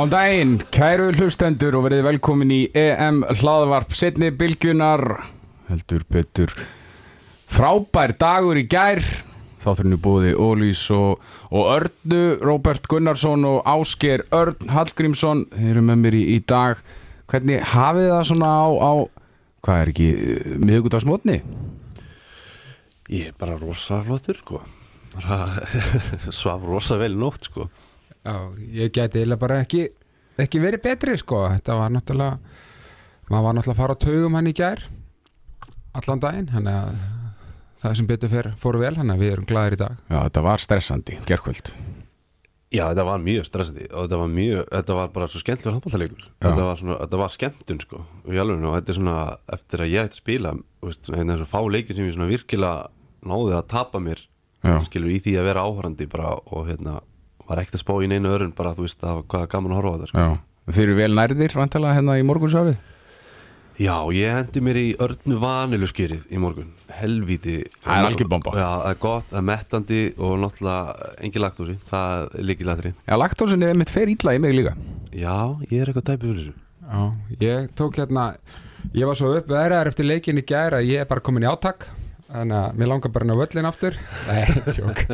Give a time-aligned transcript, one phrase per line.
[0.00, 5.02] Góðan daginn, kæru hlustendur og verið velkomin í EM hlaðvarp setni bylgjunar
[5.68, 6.54] heldur betur
[7.52, 9.02] frábær dagur í gær.
[9.60, 11.20] Þátturinn er búið Ólís og,
[11.52, 15.44] og Örnu, Róbert Gunnarsson og Ásker Örn Hallgrímsson.
[15.52, 16.80] Þeir eru með mér í, í dag.
[17.28, 18.92] Hvernig hafið það svona á, á
[19.68, 20.10] hvað er ekki,
[20.64, 21.42] miðugudagsmotni?
[23.18, 24.64] Ég er bara rosa flottur sko.
[26.40, 27.68] Svaf rosa vel nótt sko
[28.24, 29.86] Já, ég gæti eiginlega bara ekki
[30.40, 31.44] ekki verið betri sko.
[31.54, 32.38] Þetta var náttúrulega
[33.30, 34.84] maður var náttúrulega að fara á taugum hann í gær
[36.00, 36.92] allan daginn hann að
[37.80, 39.96] það sem betur fer fóru vel hann að við erum glæðir í dag.
[40.10, 41.72] Já, þetta var stressandi, gerkvöld
[42.70, 46.26] Já, þetta var mjög stressandi og þetta var mjög, þetta var bara svo skemmtilega handbóltaleikur
[46.44, 49.14] þetta var svona, þetta var skemmtun sko og ég alveg og þetta er svona,
[49.56, 52.28] eftir að ég ætti að spila þú veist, hérna þessu fá leikin sem ég svona
[52.30, 54.22] virkilega náði að tapa mér
[54.60, 54.76] Já.
[54.86, 57.00] skilur í því að vera áhörandi bara og hérna,
[57.50, 59.90] var ekkert að spá í neinu öðrun bara, þú veist, var hvað gaman að horfa
[59.90, 60.22] á þetta sko.
[60.24, 62.78] Já, þeir eru vel nærðir vantilega hérna í morgunsárið?
[63.80, 66.66] Já, ég hendi mér í örnu vaniluskýrið í morgun.
[66.98, 68.52] Helvíti Það er algjör bomba.
[68.52, 73.14] Já, það er gott, það er mettandi og náttúrulega engin lagtósi Það er líkilættri Já,
[73.22, 74.74] laktósin er mitt fer ítla í mig líka.
[75.16, 75.32] Já,
[75.70, 76.58] ég er eitthvað tæpið fyrir þessu.
[76.90, 77.00] Já,
[77.46, 78.26] ég tók hérna
[78.92, 81.48] ég var svo upp verðar eftir leikin í gær að ég er bara komin í
[81.48, 81.88] átak
[82.30, 83.96] þannig að mér langar bara inn á völlin aftur.
[84.28, 84.44] Nei,
[84.76, 85.06] tjók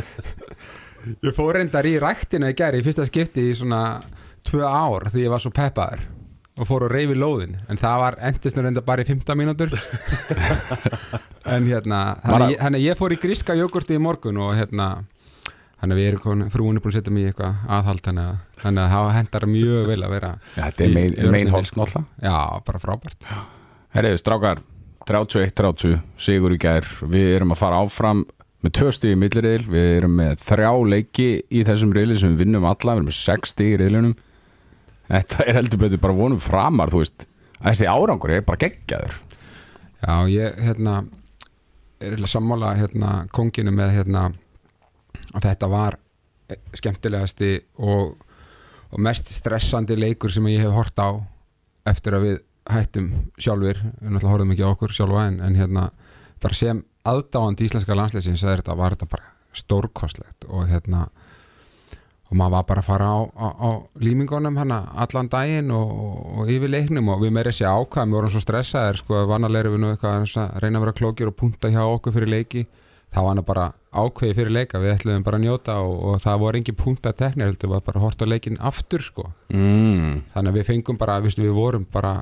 [1.25, 4.01] Ég fór reyndar í ræktina í gær í fyrsta skipti í svona
[4.47, 6.07] tvö ár því ég var svo peppaður
[6.57, 7.59] og fór að reyfi lóðin.
[7.69, 9.77] En það var endist nú reynda bara í 15 mínútur.
[11.47, 15.05] En hérna hann hann ég fór í gríska jógurti í morgun og hérna
[15.79, 18.31] hann að við erum komin, frúin er búin að setja mig í eitthvað aðhald þannig
[18.65, 21.71] að, það hendar mjög vel að vera Já, þetta er mein, í mein örninni, holst
[21.71, 21.85] sko.
[21.85, 22.33] náttúrulega.
[22.33, 23.29] Já, bara frábært.
[23.95, 24.63] Herriðu, strákar,
[25.07, 28.25] 31-30 sigur í gær, við erum að fara áfram
[28.65, 29.67] með tvö stíð í milliriðil.
[29.71, 33.19] Við erum með þrjá leiki í þessum riðli sem við vinnum alla, við erum með
[33.21, 34.17] sex stíð í riðlunum
[35.11, 37.27] þetta er heldur betur bara vonum framar, þú veist.
[37.61, 39.15] Þessi árangur er bara geggjaður.
[40.03, 40.97] Já, ég hérna
[41.97, 44.27] er eiginlega sammála hérna konginu með hérna
[45.33, 45.97] að þetta var
[46.77, 47.53] skemmtilegasti
[47.83, 48.19] og,
[48.93, 51.17] og mest stressandi leikur sem ég hef hort á
[51.89, 53.09] eftir að við hættum
[53.41, 55.89] sjálfur, við náttúrulega horfum ekki á okkur sjálfa en, en hérna
[56.43, 61.07] bara sem aðdáðandi íslenska landsleysins var þetta, var þetta bara stórkostlegt og hérna
[62.27, 63.71] og maður var bara að fara á, á, á
[64.03, 65.93] límingunum hana allan daginn og,
[66.41, 69.77] og, yfir leiknum og við meira sér ákvæðum, við vorum svo stressaðir sko, vanalega erum
[69.77, 72.65] við nú eitthvað að reyna að vera klókir og punta hjá okkur fyrir leiki
[73.15, 76.61] það var bara ákveði fyrir leika við ætluðum bara að njóta og, og það voru
[76.61, 80.27] engin punta teknir, heldur við bara að horta leikin aftur sko, mm.
[80.35, 82.19] þannig að við fengum bara, viðstu, við vorum bara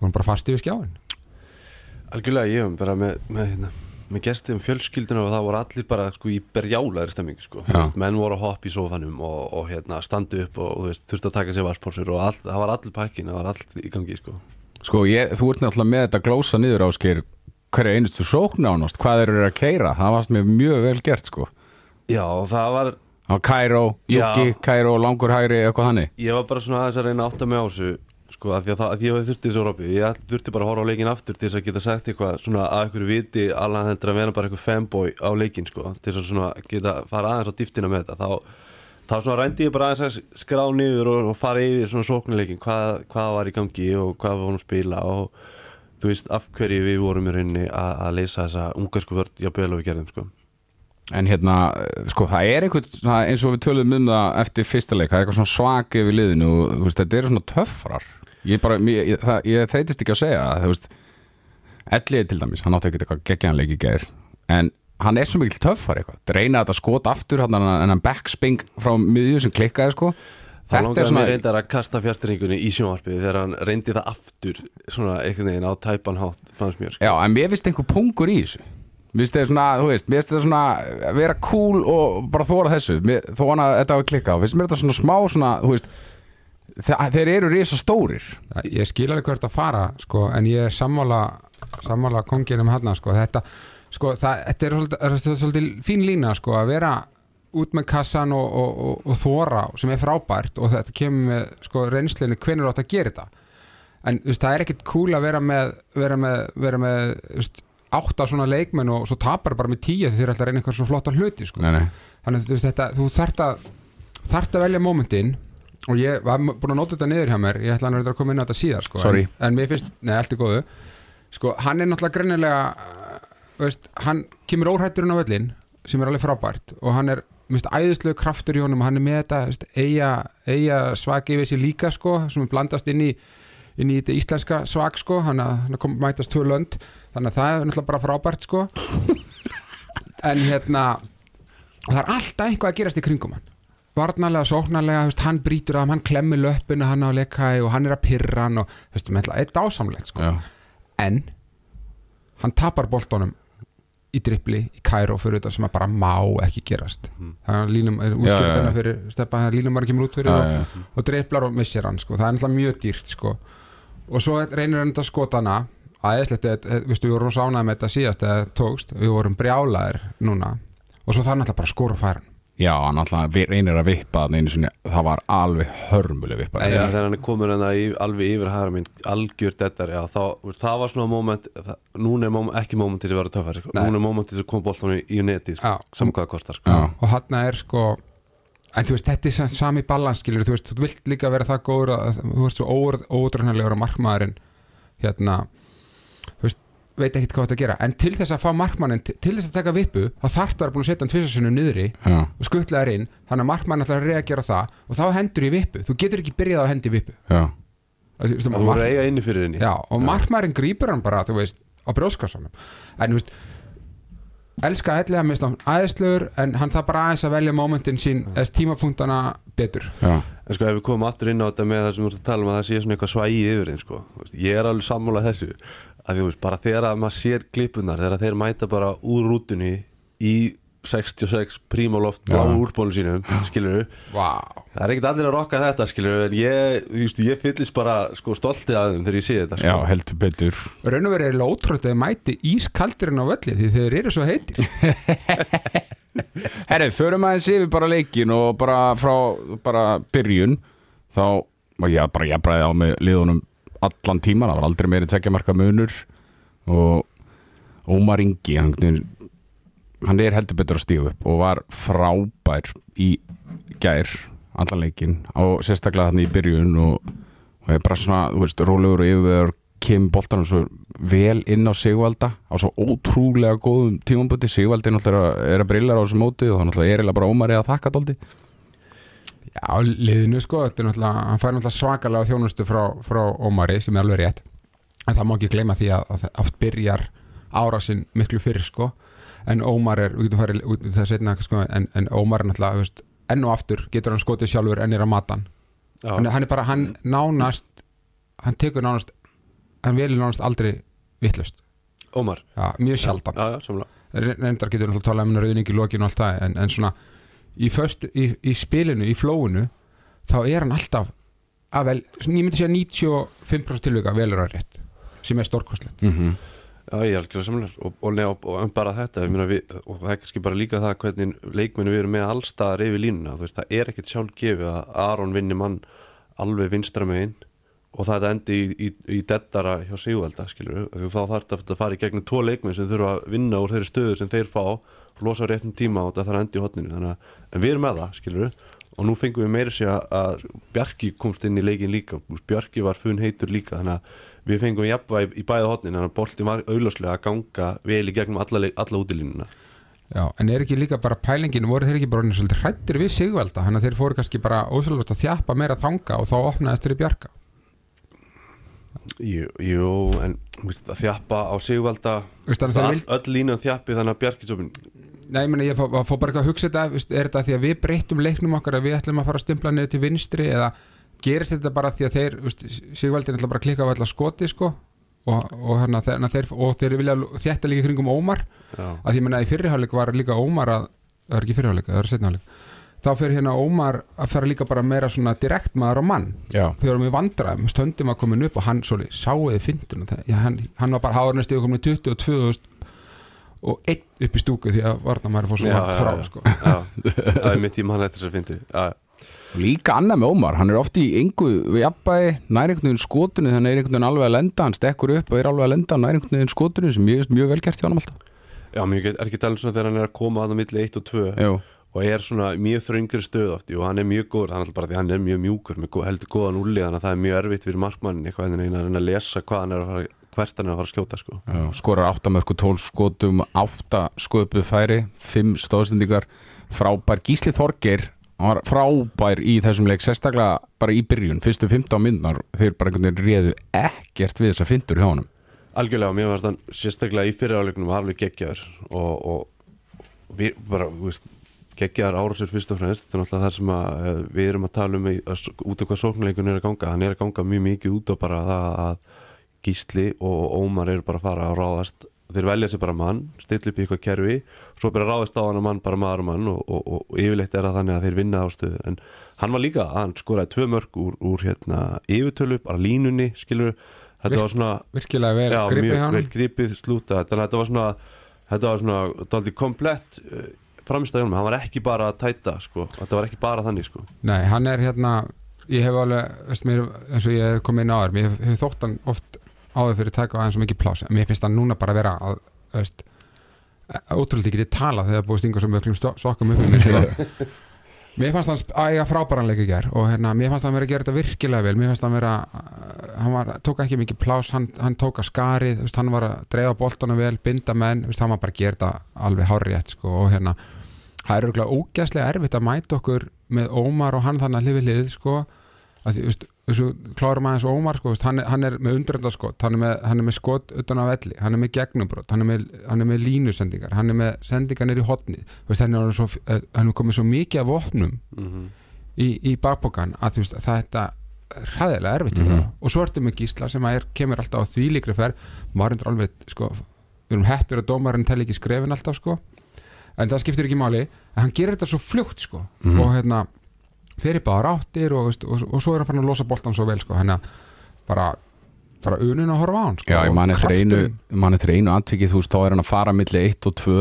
[0.00, 0.90] vorum bara fast yfir skjáin
[2.12, 3.70] Algjörlega, ég hef bara með, með, hérna,
[4.12, 7.62] með gestum fjölskylduna og það voru allir bara sko, í berjálaðri stemmingu sko.
[7.68, 11.30] Veist, menn voru að hoppa í sofanum og, og hérna, standa upp og veist, þurfti
[11.30, 14.18] að taka sér varspórsur og all, það var allir pakkin, það var allt í gangi
[14.20, 14.36] sko.
[14.82, 17.22] Sko, ég, þú ert náttúrulega með þetta glósa niður ásker
[17.72, 21.30] hverja einustu sókn ánast, hvað þeir eru að keira það varst mér mjög vel gert,
[21.30, 21.46] sko
[22.10, 22.90] Já, það var,
[23.30, 24.54] á Kæró, Júki.
[24.66, 27.62] Kæró, Langur Hæri eitthvað hannig ég var bara svona aðeins að reyna að átta mig
[27.62, 27.92] á þessu
[28.42, 30.88] sko, að því að, að ég þurfti þessu rópi ég þurfti bara að horfa á
[30.90, 34.18] leikin aftur til þess að geta sagt eitthvað svona að einhverju viti allan þetta að
[34.18, 37.58] vera bara eitthvað fanboy á leikin sko, til þess að svona geta fara aðeins á
[37.60, 38.18] dýftina með þetta.
[38.18, 38.28] Þá,
[39.12, 42.62] þá svona rændi ég bara aðeins að skrá niður og, og fara yfir svona sóknuleikin
[42.62, 45.50] hvað, hvað var í gangi og hvað við vorum að spila og
[46.02, 49.70] þú veist af hverju við vorum í rauninni að, að leysa þessa ungarsku vörd jafnvel
[49.70, 50.30] og við gerðum sko.
[51.12, 51.54] En hérna,
[52.08, 55.24] sko, það er svona, eins og við töluðum um það eftir fyrsta leik það er
[55.24, 58.06] eitthvað svona svak yfir liðinu og þú veist, þetta eru svona töffrar
[58.48, 60.88] ég bara, ég, það, ég þreytist ekki að segja það, þú veist.
[61.92, 64.04] Ellið til dæmis, hann átti ekkert eitthvað geggjanleik í gær.
[64.52, 64.70] En
[65.02, 66.20] hann er svo mikil töffar eitthvað.
[66.36, 70.12] Reyna þetta skot aftur, hann en hann backsping frá miðju sem klikkaði, sko.
[70.72, 75.18] Langaði svona- mér reyndar að kasta fjastringunni í sjónvarpið þegar hann reyndi það aftur svona
[75.20, 77.04] einhvern veginn á tæpan hátt fannst mér sko.
[77.04, 78.62] Já, en mér finnst einhver pungur í þessu.
[79.12, 79.36] Mér finnst
[80.08, 80.62] þetta svona,
[81.10, 83.00] að vera cool og bara þóra þessu.
[83.36, 85.86] Þó hann að þetta hafa klikkað, finnst mér þetta svona smá svona, þú veist
[86.80, 88.24] þeir eru risa stórir
[88.64, 91.22] ég skil alveg hvert að fara sko, en ég er sammála
[91.82, 93.42] sammála konginum hann sko, þetta,
[93.92, 96.92] sko, það, þetta er svolítið, er fín lína sko, að vera
[97.52, 101.42] út með kassan og, og, og, og þóra sem er frábært og þetta kemur með
[101.68, 103.42] sko, reynslinu hvenær átt að gera þetta?
[104.08, 107.42] En þú veist, það er ekkit cool að vera með vera með, vera með þú
[107.42, 110.62] veist, átta svona leikmenn og svo tapar bara með tíu þegar þeir ætla að reyna
[110.62, 111.60] eitthvað svo flottan hluti sko.
[111.60, 111.84] Nei, nei,
[112.24, 113.66] þannig að þú veist þetta, þú þarft að
[114.32, 115.34] þarft að velja momentin
[115.90, 117.58] og ég var búin að nota þetta niður hjá mér.
[117.64, 119.02] Ég ætla að koma inn á þetta síðar sko.
[119.08, 120.62] En, en mér finnst, nei, allt er góðu.
[121.32, 123.12] Sko, hann er náttúrulega greinilega uh,
[123.60, 125.52] veist, hann kemur óhætturinn á völlin
[125.88, 129.04] sem er alveg frábært og hann er minnst æðislegu kraftur í honum og hann er
[129.04, 130.10] með þetta veist, eiga,
[130.46, 133.10] eiga svag yfir sér líka sko, sem er blandast inn í
[133.80, 135.40] inn í þetta íslenska svag sko hann
[135.80, 136.76] kom mætast tvö lönd.
[137.16, 138.66] Þannig að það er náttúrulega bara frábært sko.
[140.22, 140.82] En hérna
[141.88, 143.51] það er alltaf eitthvað að gerast í kringum hann
[143.96, 147.86] varnarlega, sóknarlega, veist, hann brýtur að hann klemmi löppinu, hann á að leka og hann
[147.86, 150.22] er að pyrra hann og þetta er dásamlegt sko.
[150.24, 150.32] já,
[150.98, 151.22] en
[152.42, 153.34] hann tapar boltónum
[154.12, 157.06] í drippli, í Kæró fyrir þetta sem að bara má ekki gerast
[157.46, 158.24] það er línum, er Já, já, já.
[158.24, 160.82] útskiptana fyrir steppa, línum bara kemur út fyrir já, og, já.
[160.96, 162.16] og dripplar og missir hann sko.
[162.16, 163.36] það er náttúrulega mjög dýrt sko.
[164.08, 165.56] og svo reynir hann þetta skotana
[166.02, 170.56] aðeinslegt, við vorum sánað með þetta síðast eða tókst, við vorum brjálaðir núna
[171.06, 172.31] og svo það er náttúrulega bara að skora og færa hann
[172.62, 176.84] já, hann alltaf reynir að vippa þannig einu sinni, það var alveg hörmuleg vippa já.
[176.92, 179.58] þegar hann er komin í, alveg yfir hæra minn algjör
[180.42, 183.34] veist, það var svona moment, það, núna er moment, ekki moment til þess að vera
[183.36, 183.74] töffar, sko.
[183.76, 186.60] Núna er moment til þess að koma boltanum í, neti, sko, saman hvað það kostar
[186.60, 186.78] sko.
[187.02, 187.86] Og hann er sko
[188.72, 191.92] en þú veist, þetta er sami balanskilur þú veist, þú vilt líka vera það góður
[191.96, 192.76] að þú ert svo
[193.18, 194.38] ódrænalegur að markmaðurinn
[195.02, 195.61] hérna veist,
[196.98, 197.76] veit ekkert hvað þetta að gera.
[197.80, 200.64] En til þess að fá markmannin, til til þess að taka vippu þá þarftu að
[200.66, 204.02] vera búin að setja hann tvisasinu niðri já, og skuttlega inn, þannig að markmann ætlar
[204.02, 206.94] að reagera það og þá hendur í vippu, þú getur ekki byrjað að hendi í
[206.98, 207.16] vippu.
[207.32, 207.42] Já,
[208.22, 209.58] Þú Það mark- voru eiga inni fyrir henni.
[209.90, 212.52] Og markmaðurinn grípur hann bara, þú veist, á brjóskassanum.
[213.00, 213.32] En þú veist
[214.66, 218.52] elska ellega mist hann aðeinslegur en hann þarf bara aðeins að velja momentin sín eða
[218.58, 219.18] tímapunktana
[219.58, 219.88] betur.
[220.02, 222.18] Já, En sko ef við komum aftur inn á þetta með það sem við erum
[222.20, 223.98] að tala um að það sé svona eitthvað svægi yfir þeim sko.
[224.14, 225.48] Þú veist, Ég er alveg sammála þessu.
[226.02, 229.72] Að þú veist, bara þegar að maður sér klippunar þegar þeir mæta bara úr rútunni
[230.18, 230.34] í
[230.82, 232.54] 66 prímaloft blá Já.
[232.58, 234.42] úrbónu sínum, skilur við Vá,
[234.72, 237.74] Það er ekkert allir að rokka þetta, skilur við en ég, þú veist, ég fyllist
[237.76, 239.86] bara sko stoltið að þeim þegar ég sé þetta já, sko.
[239.92, 240.62] heldur betur.
[240.88, 244.26] Raun og verið er ótrúlega að þið mæti ískaldirinn á völli því þeir eru svo
[244.26, 244.66] heitir.
[246.72, 249.14] Herri, förum aðeins yfir bara leikin og bara frá
[249.64, 250.58] bara byrjun.
[251.12, 251.24] Þá
[251.82, 253.40] var ég bara jafnræði á með liðunum
[253.82, 255.94] allan tíman, það var aldrei meiri tekja marka munur.
[256.70, 257.06] Og
[257.90, 258.74] Ómar Ingi hann,
[260.06, 263.14] hann er heldur betur að stíu upp og var frábær í
[263.82, 264.10] gær
[264.52, 267.12] allan leikin og sérstaklega þannig í byrjun og,
[267.66, 270.60] og bara svona, þú veist, rólegur og yfirveður kemur boltanum svo
[271.12, 276.02] vel inn á Sigvalda á svo ótrúlega góðum tímamböndi Sigvaldi náttúrulega er að brillar á
[276.04, 278.16] þessu móti og það náttúrulega er eiginlega bara ómari að þakka dóldi
[279.52, 283.96] Já, liðinu sko, þetta er náttúrulega hann fær náttúrulega svakalega þjónustu frá, frá Ómari sem
[283.96, 284.38] er alveg rétt.
[285.04, 287.02] En það má ekki gleyma því að, að oft byrjar
[287.52, 288.92] árásinn miklu fyrir sko
[289.46, 292.50] en Ómar er, við getum farið út í það setna sko, en, en Ómar er
[292.50, 293.02] náttúrulega, veist,
[293.32, 295.48] enn og aftur getur hann skotið sjálfur en er að mata hann.
[296.02, 296.14] Já.
[296.16, 297.66] hann, hann er bara, hann nánast
[298.42, 299.12] hann tekur nánast
[299.86, 300.82] hann velir nánast aldrei
[301.22, 301.60] vittlust
[302.12, 302.42] Ómar.
[302.56, 303.38] Já, mjög sjaldan.
[303.38, 306.72] Já, samlega reyndar getur náttúrulega talað um rauðning í lokinu og allt það en, en
[306.72, 306.92] svona
[307.56, 309.66] í, föstu, í, í spilinu, í flóinu
[310.28, 311.12] þá er hann alltaf
[311.72, 314.80] að vel, ég myndi segja 95% tilvika velur að rétt
[315.24, 316.02] sem er stórkostlegt.
[316.02, 316.34] Mm -hmm.
[316.92, 320.10] Já, ég er algjörlega samlega og, og, og, og, og bara þetta, við, og það
[320.12, 323.72] er kannski bara líka það hvernig leikmennu við erum með allstaðar yfir línuna, veist, það
[323.78, 325.78] er ekkert sjálf gefið að Aron vinni mann
[326.42, 327.32] alveg vinstra megin
[327.96, 331.80] og það endi í, í, í dettara hjá Sigvalda, skilur við, þá þarf þetta að
[331.80, 334.64] fara í gegnum tvo leikmenn sem þurfa að vinna úr þeirri stöðu sem þeir fá,
[335.24, 338.02] losa réttum tíma og það þarf að endi í hotninu, þannig að við erum með
[338.02, 338.60] það, skilur við,
[338.92, 340.44] og nú fengum við meira sér að,
[340.76, 344.88] Bjarki komst inn í leikin líka, Bjarki var funn heitur líka, þannig að við fengum
[344.88, 348.62] jafnvæg í bæða hotnin, þannig að boltin var auðláslega að ganga vel í gegnum alla,
[348.84, 349.50] alla útilínuna.
[350.12, 353.12] Já, en er ekki líka bara pælingin voru þeir ekki bara orðnir svolítið hrættir við
[353.14, 356.84] Sigvalda þannig að þeir fóru kannski bara ósvöldast að þjappa meira þanga og þá opnaðist
[356.84, 357.30] þeir í bjarga
[359.24, 359.86] Jú, jú
[360.20, 360.36] en
[360.68, 364.58] að þjappa á Sigvalda, all, vild, öll línan þjappi þannig að Bjarki svo
[365.32, 367.78] Nei, meni, ég fór, fór bara eitthvað að hugsa þetta er þetta því að við
[367.80, 370.68] breyttum leiknum okkar að við ætlum að fara að stimpla niður til vinstri eða
[371.24, 372.64] gerist þetta bara því að þeir veist,
[372.98, 376.74] Sigvaldi ætla bara að klikka á alla skoti sko og, og, hérna, þeir, þeir, og
[376.80, 378.44] þeir vilja þjætta líka í kringum Ómar.
[378.74, 380.86] Já, að ég menna í fyrriháleik var líka Ómar að
[381.28, 382.54] það var ekki fyrriháleik, það var setniháleik
[383.02, 386.28] þá fyrir hérna Ómar að fara líka bara meira svona direkt maður á mann.
[386.54, 390.20] Já, þegar við vandræðum, stöndum að komin upp og hann svo sáuði fynduna?
[390.30, 392.70] Hann, hann var bara hárnest yfir komin 22.000
[393.62, 396.24] og einn upp í stúku því að varnamæður fór svo vant frá já.
[396.26, 396.42] sko.
[396.46, 396.76] já,
[397.42, 398.58] það er mitt í mann eftir þess að fyndi.
[398.70, 398.96] Og
[399.58, 403.52] líka annað með Ómar, hann er oft í yngu við jafnbæði, næri einhvern veginn skotinu
[403.52, 405.98] þannig er einhvern veginn alveg að lenda, hann stekkur upp og er alveg að lenda,
[406.00, 408.24] næri einhvern veginn skotinu sem mjög vel gert hjá hann alltaf.
[408.72, 410.96] Já, mjög er ekki talað svona þegar hann er að koma að það milli 1
[410.96, 411.58] og 2 Jú,
[411.92, 414.88] og er svona mjög þröngri stöð oft og hann er mjög góður, hann er bara
[414.88, 417.68] því hann er mjög mjúkur með heldur góðan úli, þannig að það er mjög erfitt
[417.68, 420.70] fyrir markmannin eitthvað en að reyna að lesa hvað hann er að fara, hvert hann
[420.70, 421.40] er að fara að skjóta sko.
[421.76, 426.24] skorar 8 mörg og 12 skotum, 8 sköpuð færi 5 stóðsendingar.
[426.72, 428.08] Frábær, Gísli Þorgeir
[428.42, 432.90] hann var frábær í þessum leik sérstaklega bara í byrjun, fyrstu 15 minnar þeir bara
[432.90, 435.28] einhvern veginn réðu ekkert við þess að fintur hjá honum.
[435.78, 441.24] Algjörlega, mér varst hann sérstaklega í fyriráleiknum alveg geggjaður og, og, og við bara, veist,
[441.78, 444.74] geggjaðar árásir fyrst og fremst, þetta er náttúrulega það sem að, eh, við erum að
[444.76, 447.46] tala um í, að, út af hvað sóknleikun er að ganga, hann er að ganga
[447.52, 449.12] mjög mikið út á bara það að
[449.62, 453.70] Gísli og Ómar eru bara að fara að ráðast þeir velja sér bara mann, stilla
[453.72, 454.36] upp í eitthvað kerfi
[454.80, 457.18] svo bara ráðast á hann að mann, bara maður og mann og, og, og, og
[457.22, 458.80] yfirleitt er það þannig að þeir vinna ástöðu.
[458.88, 458.96] En
[459.42, 463.76] hann var líka, hann skoraði tvö mörg úr, úr hérna yfirtölu, bara línunni skilur,
[464.22, 467.46] þetta Virk- var svona virkilega vel Já, gripið mjög hann vel gripið slúta þannig að
[467.46, 467.86] þetta var svona
[468.52, 470.48] þetta var svona dálítið komplett uh,
[470.88, 474.02] framstæðunum, hann var ekki bara að tæta sko, þetta var ekki bara þannig sko.
[474.26, 475.12] Nei, hann er hérna
[475.70, 478.40] ég hef alveg, veist mér, eins og ég hef komið inn á þér, mér hef,
[478.50, 479.38] hef þótt hann oft
[479.74, 482.14] áður fyrir taka aðeins svo mikið plás en mér finnst hann núna bara að vera
[482.20, 482.40] að,
[482.76, 483.04] veist
[484.12, 487.50] ótrúlega ekki tala þegar búið að stinga svo mjög sokkum upp sko.
[488.20, 490.92] mér fannst hann að eiga frábæranleika í gær og hérna, mér fannst hann vera að
[490.92, 492.32] gera þetta virkilega vel mér fannst hann vera
[493.22, 496.44] hann var, tók ekki mikið plás, hann, hann tók að skarið veist, hann var að
[496.52, 500.12] dreifa boltana vel, binda menn veist, hann var bara að gera þetta alveg hárrétt sko,
[500.24, 500.54] og hérna,
[501.24, 505.02] það er ógæslega erfitt að mæta okkur með Ómar og hann þannig að hlifi hlið
[505.16, 505.38] sko,
[506.04, 509.74] að því, veist, þessu klárum aðeins Ómar sko, hann, er, hann er með undröndaskot hann
[509.74, 512.48] er með, hann er með skot utan á velli hann er með gegnumbrot, hann er
[512.52, 516.60] með, hann er með línusendingar hann er með sendingar hotni veist, hann, er svo, eh,
[516.76, 518.68] hann er komið svo mikið af vopnum mm
[519.20, 521.00] í, í bakbókan að þú veist, þetta
[521.52, 522.62] er hræðilega erfitt mm Mhm.
[522.80, 525.34] og svo ertu með Gísla sem að er, kemur alltaf á því líkri ferð.
[525.76, 529.34] Maður er alveg, sko við erum heppir að dómarinn telli ekki skrefin alltaf sko.
[530.16, 532.62] En það skiptir ekki máli en hann gerir þetta svo fljótt sko.
[532.84, 533.00] Mhm.
[533.04, 533.42] og hérna
[534.22, 536.86] fyrir bara áttir og, veist, og, og svo er hann fann að losa boltan svo
[536.88, 537.14] vel sko.
[537.18, 537.36] Hann
[538.08, 538.32] bara,
[539.04, 541.40] bara unin að horfa á hann sko, Já, ég man eftir einu, krafturinn.
[541.46, 543.96] man eftir einu atvikið, þú veist, þá er hann að fara milli 1 og 2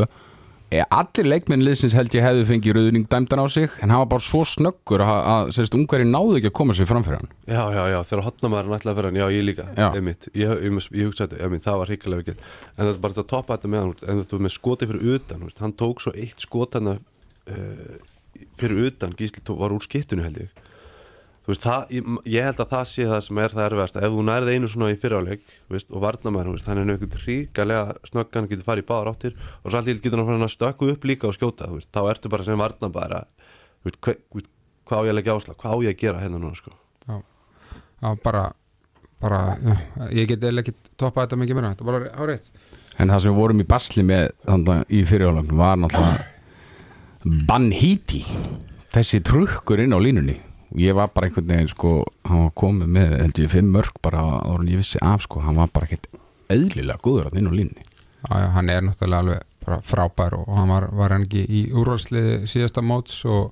[0.72, 4.24] e, Allir leikmennliðsins held ég hefðu fengið rauðning dæmdan á sig en hann var bara
[4.24, 7.34] svo snöggur að, að sérst, ungveri náðu ekki að koma sér framfyrir hann.
[7.44, 9.88] Já, já, já, þegar hotnamaðurinn ætlaði að vera hann, já, ég líka Já.
[9.90, 13.01] einmitt, ég, ég, ég, ég hugsa þetta, einmitt, það var hrikalega vikið en þetta er
[13.04, 16.06] bara að toppa þetta með hann en þú er með skoti fyrir utan, hann tók
[16.06, 18.00] svo eitt skot hann uh,
[18.60, 20.62] fyrir utan, Gísli tók, var úr skittinu held ég.
[21.41, 21.93] Þú veist, það,
[22.29, 24.91] ég, held að það sé það sem er það erfiðast, ef þú nærið einu svona
[24.93, 29.10] í fyriráleik veist, og varnamæður, veist, þannig er einhvern hrikalega snöggan, getur farið í báðar
[29.10, 32.01] áttir og svo alltaf getur hann að stökku upp líka og skjóta, þú veist, þá
[32.13, 33.50] ertu bara sem varnamæður að,
[33.81, 34.45] þú veist, hve,
[34.86, 36.75] hvað á ég að leggja ásla, hvað á ég að gera hérna núna, sko?
[37.10, 38.45] Já, bara,
[39.21, 39.75] bara já,
[40.21, 42.51] ég get eða ekki toppað þetta mikið meira þetta er bara árið
[43.00, 46.30] En það sem við vorum í basli með þannig í fyrirjálagnum var náttúrulega
[47.24, 48.24] Banhiti
[48.92, 50.38] þessi trukkur inn á línunni.
[50.72, 53.98] Og ég var bara einhvern veginn sko hann var komið með held ég fimm mörg
[54.04, 56.08] bara áður en ég vissi af sko, hann var bara ekkert
[56.51, 57.88] eðlilega góður að inn á línunni.
[58.22, 62.84] Já, hann er náttúrulega alveg frábær og hann var, var hann ekki í úrvalsliði síðasta
[62.86, 63.51] móts og,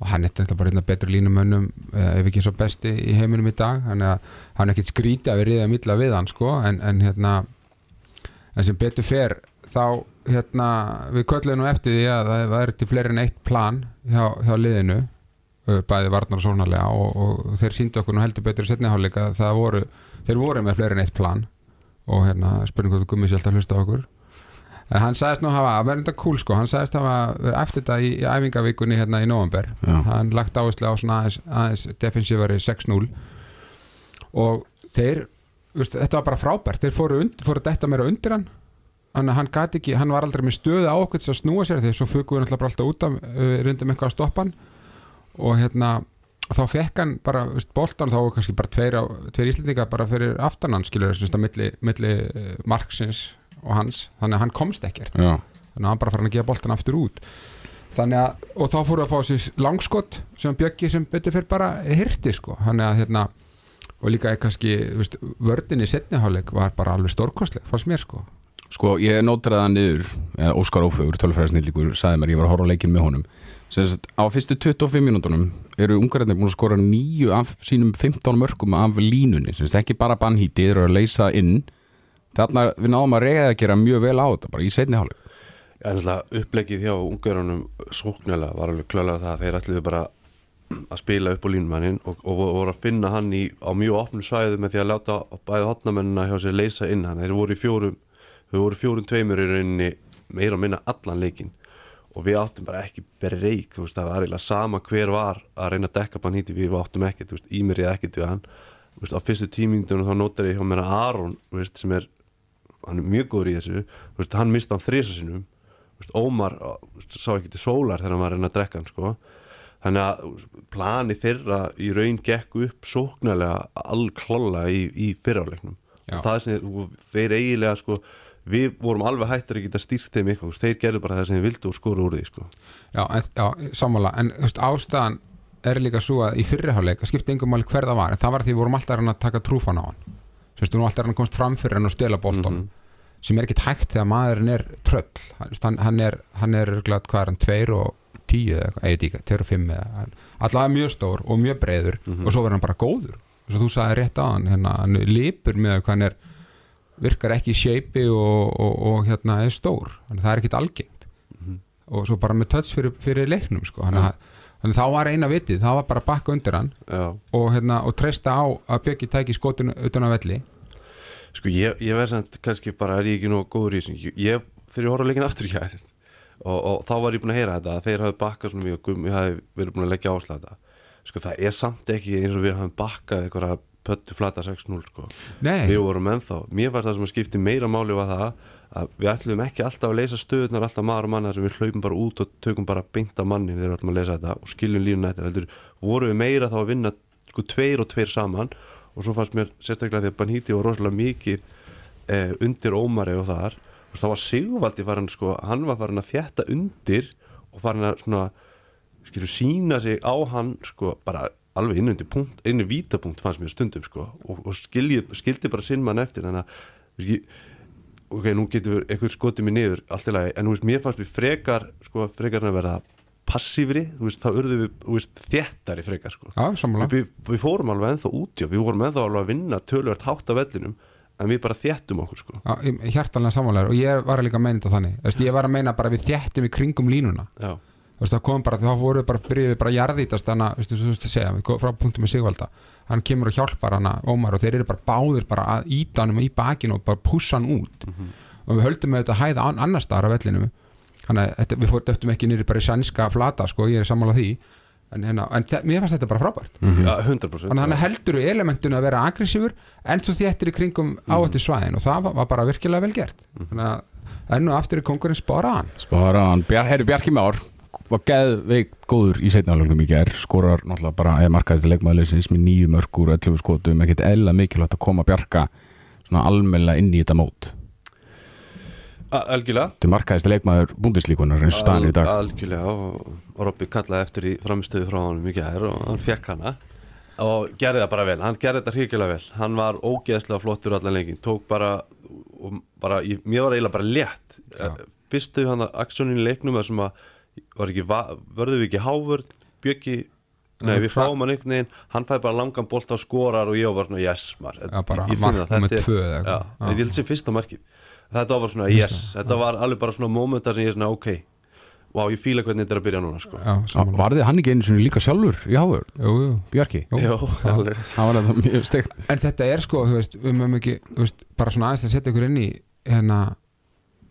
[0.00, 3.50] og hann er þetta bara einna betri línumönnum eh, ef ekki svo besti í heiminum
[3.50, 3.82] í dag.
[3.86, 7.02] Þannig að hann er ekkit skríti að við riða milla við hann sko en, en
[7.04, 7.34] hérna
[8.54, 9.38] en sem betur fer
[9.74, 9.84] þá
[10.30, 10.68] hérna
[11.12, 14.54] við köllum nú eftir því að það er til fleiri en eitt plan hjá, hjá
[14.56, 15.00] liðinu
[15.64, 19.60] bæði varnar og sónalega og, og þeir síndu okkur nú heldur betur í setniháleika það
[19.60, 19.84] voru,
[20.26, 21.46] þeir voru með fleiri en eitt plan
[22.04, 24.02] og hérna spurning hvort gummi sér alltaf að hlusta okkur.
[24.92, 27.96] En hann sagðist nú hafa, verða þetta cool sko hann sagðist hafa verið eftir þetta
[28.04, 29.94] í, í æfingavíkunni hérna í november, Já.
[30.10, 32.98] hann lagt áherslu á svona aðeins, aðeins defensívari 6-0
[34.44, 35.22] og þeir
[35.72, 38.44] veist, þetta var bara frábært, þeir fóru, und, fóru detta meira undir hann
[39.14, 41.82] hann, hann gat ekki, hann var aldrei með stöðu á okkur til að snúa sér
[41.82, 44.52] því svo fuku við náttúrulega bara alltaf út af uh, reyndum eitthvað að stoppa hann.
[45.44, 45.90] Og hérna
[46.50, 48.98] þá fekk hann bara, veist, boltan þá kannski bara tveir,
[49.34, 53.26] tveir íslendinga bara fyrir aftan hann skilur þess að milli, milli uh, marksins
[53.62, 55.14] og hans, þannig að hann komst ekkert.
[55.16, 55.38] Já,
[55.74, 57.22] þannig að hann bara farin að gefa boltan aftur út.
[57.94, 61.70] Þannig að, og þá fóru að fá sér langskott sem Bjöggi sem betur fyrir bara
[61.86, 63.28] hirti sko, þannig að hérna
[64.04, 68.24] og líka kannski, veist, vördin í setniháleik var bara alveg stórkostleg fannst mér sko,
[68.74, 72.94] sko ég nótraði það niður Óskar Ófögur, tölfræðisnillíkur sagði mér, ég var að horfa leikin
[72.94, 73.26] með honum.
[73.74, 75.48] Sagt, á fyrstu 25 mínútonum
[75.80, 79.54] eru ungarinn búin að skora nýju af sínum 15 mörgum af línunni.
[79.56, 81.64] Sagt, ekki bara bannhíti, þeir eru að leysa inn.
[82.34, 85.20] Þarna við náðum að reyða að gera mjög vel á þetta bara í seinni hálfleik.
[85.84, 90.04] En alltaf upplegið hjá ungverunum sóknjöla var alveg klálega það að þeir ætluðu bara
[90.74, 94.24] að spila upp á línumannin og, og voru að finna hann í, á mjög opnum
[94.24, 97.04] svæðu með því að láta bæði hotnamennina hjá sér leysa inn.
[97.04, 97.98] Hann þeir voru í fjórum,
[98.54, 99.90] þeir voru fjórum tveimur í rauninni
[100.34, 101.50] meira og minna allan leikin
[102.14, 105.88] og við áttum bara ekki breyk, veist, það var eiginlega sama hver var að reyna
[105.90, 108.44] að dekka bara nýtti við áttum ekkert, ímir ég ekkert við hann.
[109.00, 112.06] Veist, á fyrstu tímingdunum þá notar ég hjá mér að Aron, veist, sem er
[112.84, 113.82] hann er mjög góður í þessu,
[114.36, 115.42] hann mista hann þrisa sinum,
[116.14, 116.58] Ómar
[117.08, 119.12] sá ekki til sólar þegar hann var að reyna að drekka hann, sko.
[119.84, 120.44] Þannig að
[120.74, 126.18] plani þeirra í raun gekk upp sóknarlega allklála í, í fyrráleiknum Já.
[126.18, 126.68] og það er sem
[127.14, 127.98] þeir eiginlega sko,
[128.50, 131.46] við vorum alveg hættir að geta stýrt þeim eitthvað, þeir gerðu bara það sem þeir
[131.48, 132.46] vildu og skoru úr því, sko.
[132.92, 135.18] Já, en, já sammála, en veist, ástæðan
[135.64, 138.34] er líka svo að í fyrriháleik að skipta yngum máli hver það var, en það
[138.36, 140.00] var því við vorum alltaf að taka trúfan á hann.
[140.60, 142.64] Veist, við vorum alltaf að komast fram fyrir hann og stela bolton
[143.24, 145.22] sem er ekkit hægt þegar maðurinn er tröll.
[145.40, 147.94] Hann, hann, er, hann er örugglega, hvað er hann, tveir og
[148.28, 150.04] tíu eða eitthvað, tveir og fimm eða,
[150.44, 153.16] allavega mjög stór og mjög breiður og svo verður hann bara góður
[157.04, 160.58] virkar ekki í shapei og, og, og hérna er stór, þannig að það er ekkit
[160.60, 161.08] algengt.
[161.94, 163.84] Og svo bara með töts fyrir, fyrir leiknum sko.
[163.84, 165.58] þannig, að, þannig að þá var eina vitið.
[165.60, 169.36] Það var bara að bakka undir hann og, hérna, og treysta á að Bjöggi tæki
[169.36, 170.40] skotinu utan á velli.
[171.34, 174.14] Sko, ég, ég verð samt kannski bara er ég ekki nóg góður í þessu?
[174.16, 175.80] Ég, þegar ég horf að leikin aftur í kæri
[176.44, 178.78] og, og þá var ég búin að heyra þetta að þeir hafi bakkað svona mjög
[178.78, 180.58] og Gummi hafi verið búin að leggja áslag þetta.
[181.04, 185.06] Sko, það er samt ekki eins og við hafum bakkað einhverja pöttu flata 6-0 sko.
[185.44, 188.28] Nei, við vorum ennþá, mér var það sem að skipti meira máli var það
[188.74, 191.58] að við ætlum ekki alltaf að leysa stöðunar alltaf maður og mann þar sem við
[191.60, 194.34] hlaupum bara út og tökum bara beint af manni þegar við ætlum að leysa þetta
[194.40, 195.46] og skiljum lífuna eftir heldur
[195.84, 196.92] vorum við meira þá að vinna
[197.30, 198.50] sko tveir og tveir saman
[198.94, 201.46] og svo fannst mér sérstaklega því að Banhíti var rosalega mikið
[202.10, 203.56] eh, undir Ómari og þar.
[203.94, 207.10] Og þá var Sigvaldi farin sko, hann var farin að fjetta undir
[207.52, 208.24] og farin að svona
[209.06, 213.40] skilju sína sig á hann sko bara alveg inn undir punkt, inn í vítapunkt fannst
[213.42, 217.28] mér stundum sko og, og skilji, skildi bara sinn mann eftir þannig að ég,
[218.14, 220.82] ok, nú getur við eitthvað skotið mér niður allt í lagi, en þú veist, mér
[220.84, 222.74] fannst við frekar sko, frekar en að verða
[223.24, 226.88] passífri þú veist, þá urðum við, þú veist, þéttari frekar sko, já, sammála.
[226.92, 230.38] Við, við fórum alveg ennþá útjá, við vorum ennþá alveg að vinna tölvöld hátt af
[230.42, 230.74] vellinum,
[231.22, 234.44] en við bara þéttum okkur sko, Já, ég- hjartanlega sammálaður og ég var líka að
[234.44, 237.24] meina þetta þannig veist, ég var að meina bara við þéttum í kringum línuna.
[237.40, 237.52] Já,
[238.00, 241.04] það kom bara, þá voru við bara byrjuði bara að jarðítast þannig að, þú veist
[241.06, 242.48] að segja, við kom frá punktum með Sigvalda.
[242.90, 246.18] Hann kemur og hjálpar hana Ómar og þeir eru bara báðir bara að íta hann
[246.20, 247.86] í bakinu og bara pússa hann út.
[248.44, 250.50] Og við höldum með þetta að hæða an, annars staðar á vellinum.
[251.06, 253.88] Þannig að þetta, við fór döttum ekki nýri bara í sænska flata sko, ég er
[253.88, 254.28] sammála því.
[254.94, 256.58] En, hérna, en þe- mér fannst þetta bara frábært.
[256.60, 259.54] Já 100% þannig að hann heldur við elementinu að vera aggressífur
[259.90, 263.16] en þú þéttir í kringum áhættu svæðin og það var, bara virkilega vel gert.
[263.40, 267.40] Þannig að enn og aftur er kongurinn spara hann Spara hann, Bjar, herri Bjarki Már
[267.90, 270.10] var geðveikt góður í setnaflögnum í gær.
[270.16, 273.82] Skorar náttúrulega bara eða markaðist leikmaðurleysins með nýju mörgur og 11 skotum.
[273.84, 275.48] Ekkert eðla mikilvægt að koma Bjarka
[276.06, 277.52] svona almennilega inn í þetta mót.
[279.14, 279.70] Algjörlega.
[279.76, 282.08] Þetta er markaðist leikmaður búndislíkunar eins og staðan er í dag.
[282.10, 283.10] Al- algjörlega og,
[283.46, 286.54] Robby kallaði eftir í framistöðu frá honum í gær og hann fekk hana.
[287.22, 289.28] Og gerði það bara vel, hann gerði þetta hrikilega vel.
[289.38, 291.76] Hann var ógeðslega flottur allan leikin tók bara,
[292.82, 294.40] bara ég, mér var eiginlega bara létt.
[295.14, 297.04] Fyrstu hann að aksjónin leiknum þar sem að
[297.58, 297.70] var
[298.36, 299.28] vörðu við ekki hávörð
[299.64, 299.96] bjöggi,
[300.64, 303.74] nei við fáum hann einhvern veginn hann fæði bara langan bolt á skorar og ég
[303.74, 306.10] var svona yes mar, Já, bara ég, ég mark finn það, þetta er- tvö eða
[306.10, 306.50] já, eitthvað.
[306.60, 306.70] Já.
[306.74, 307.60] ég held sem fyrsta markið
[308.14, 311.08] þetta var svona yes, þetta var alveg bara svona momentar sem ég er svona ok
[311.94, 313.38] Vá, ég fíla hvernig þetta er að byrja núna sko.
[313.38, 316.30] já, sammála Varði hann ekki einu sinni líka sjálfur í háður, jú, jú.
[316.50, 316.80] Bjarki?
[316.90, 316.98] Jú.
[317.04, 320.56] Jó, alveg Það var þetta mjög steikt en þetta er sko, þú veist, við mögum
[320.58, 322.48] ekki þú veist, bara svona aðeins að setja ykkur inn í
[322.90, 323.20] hérna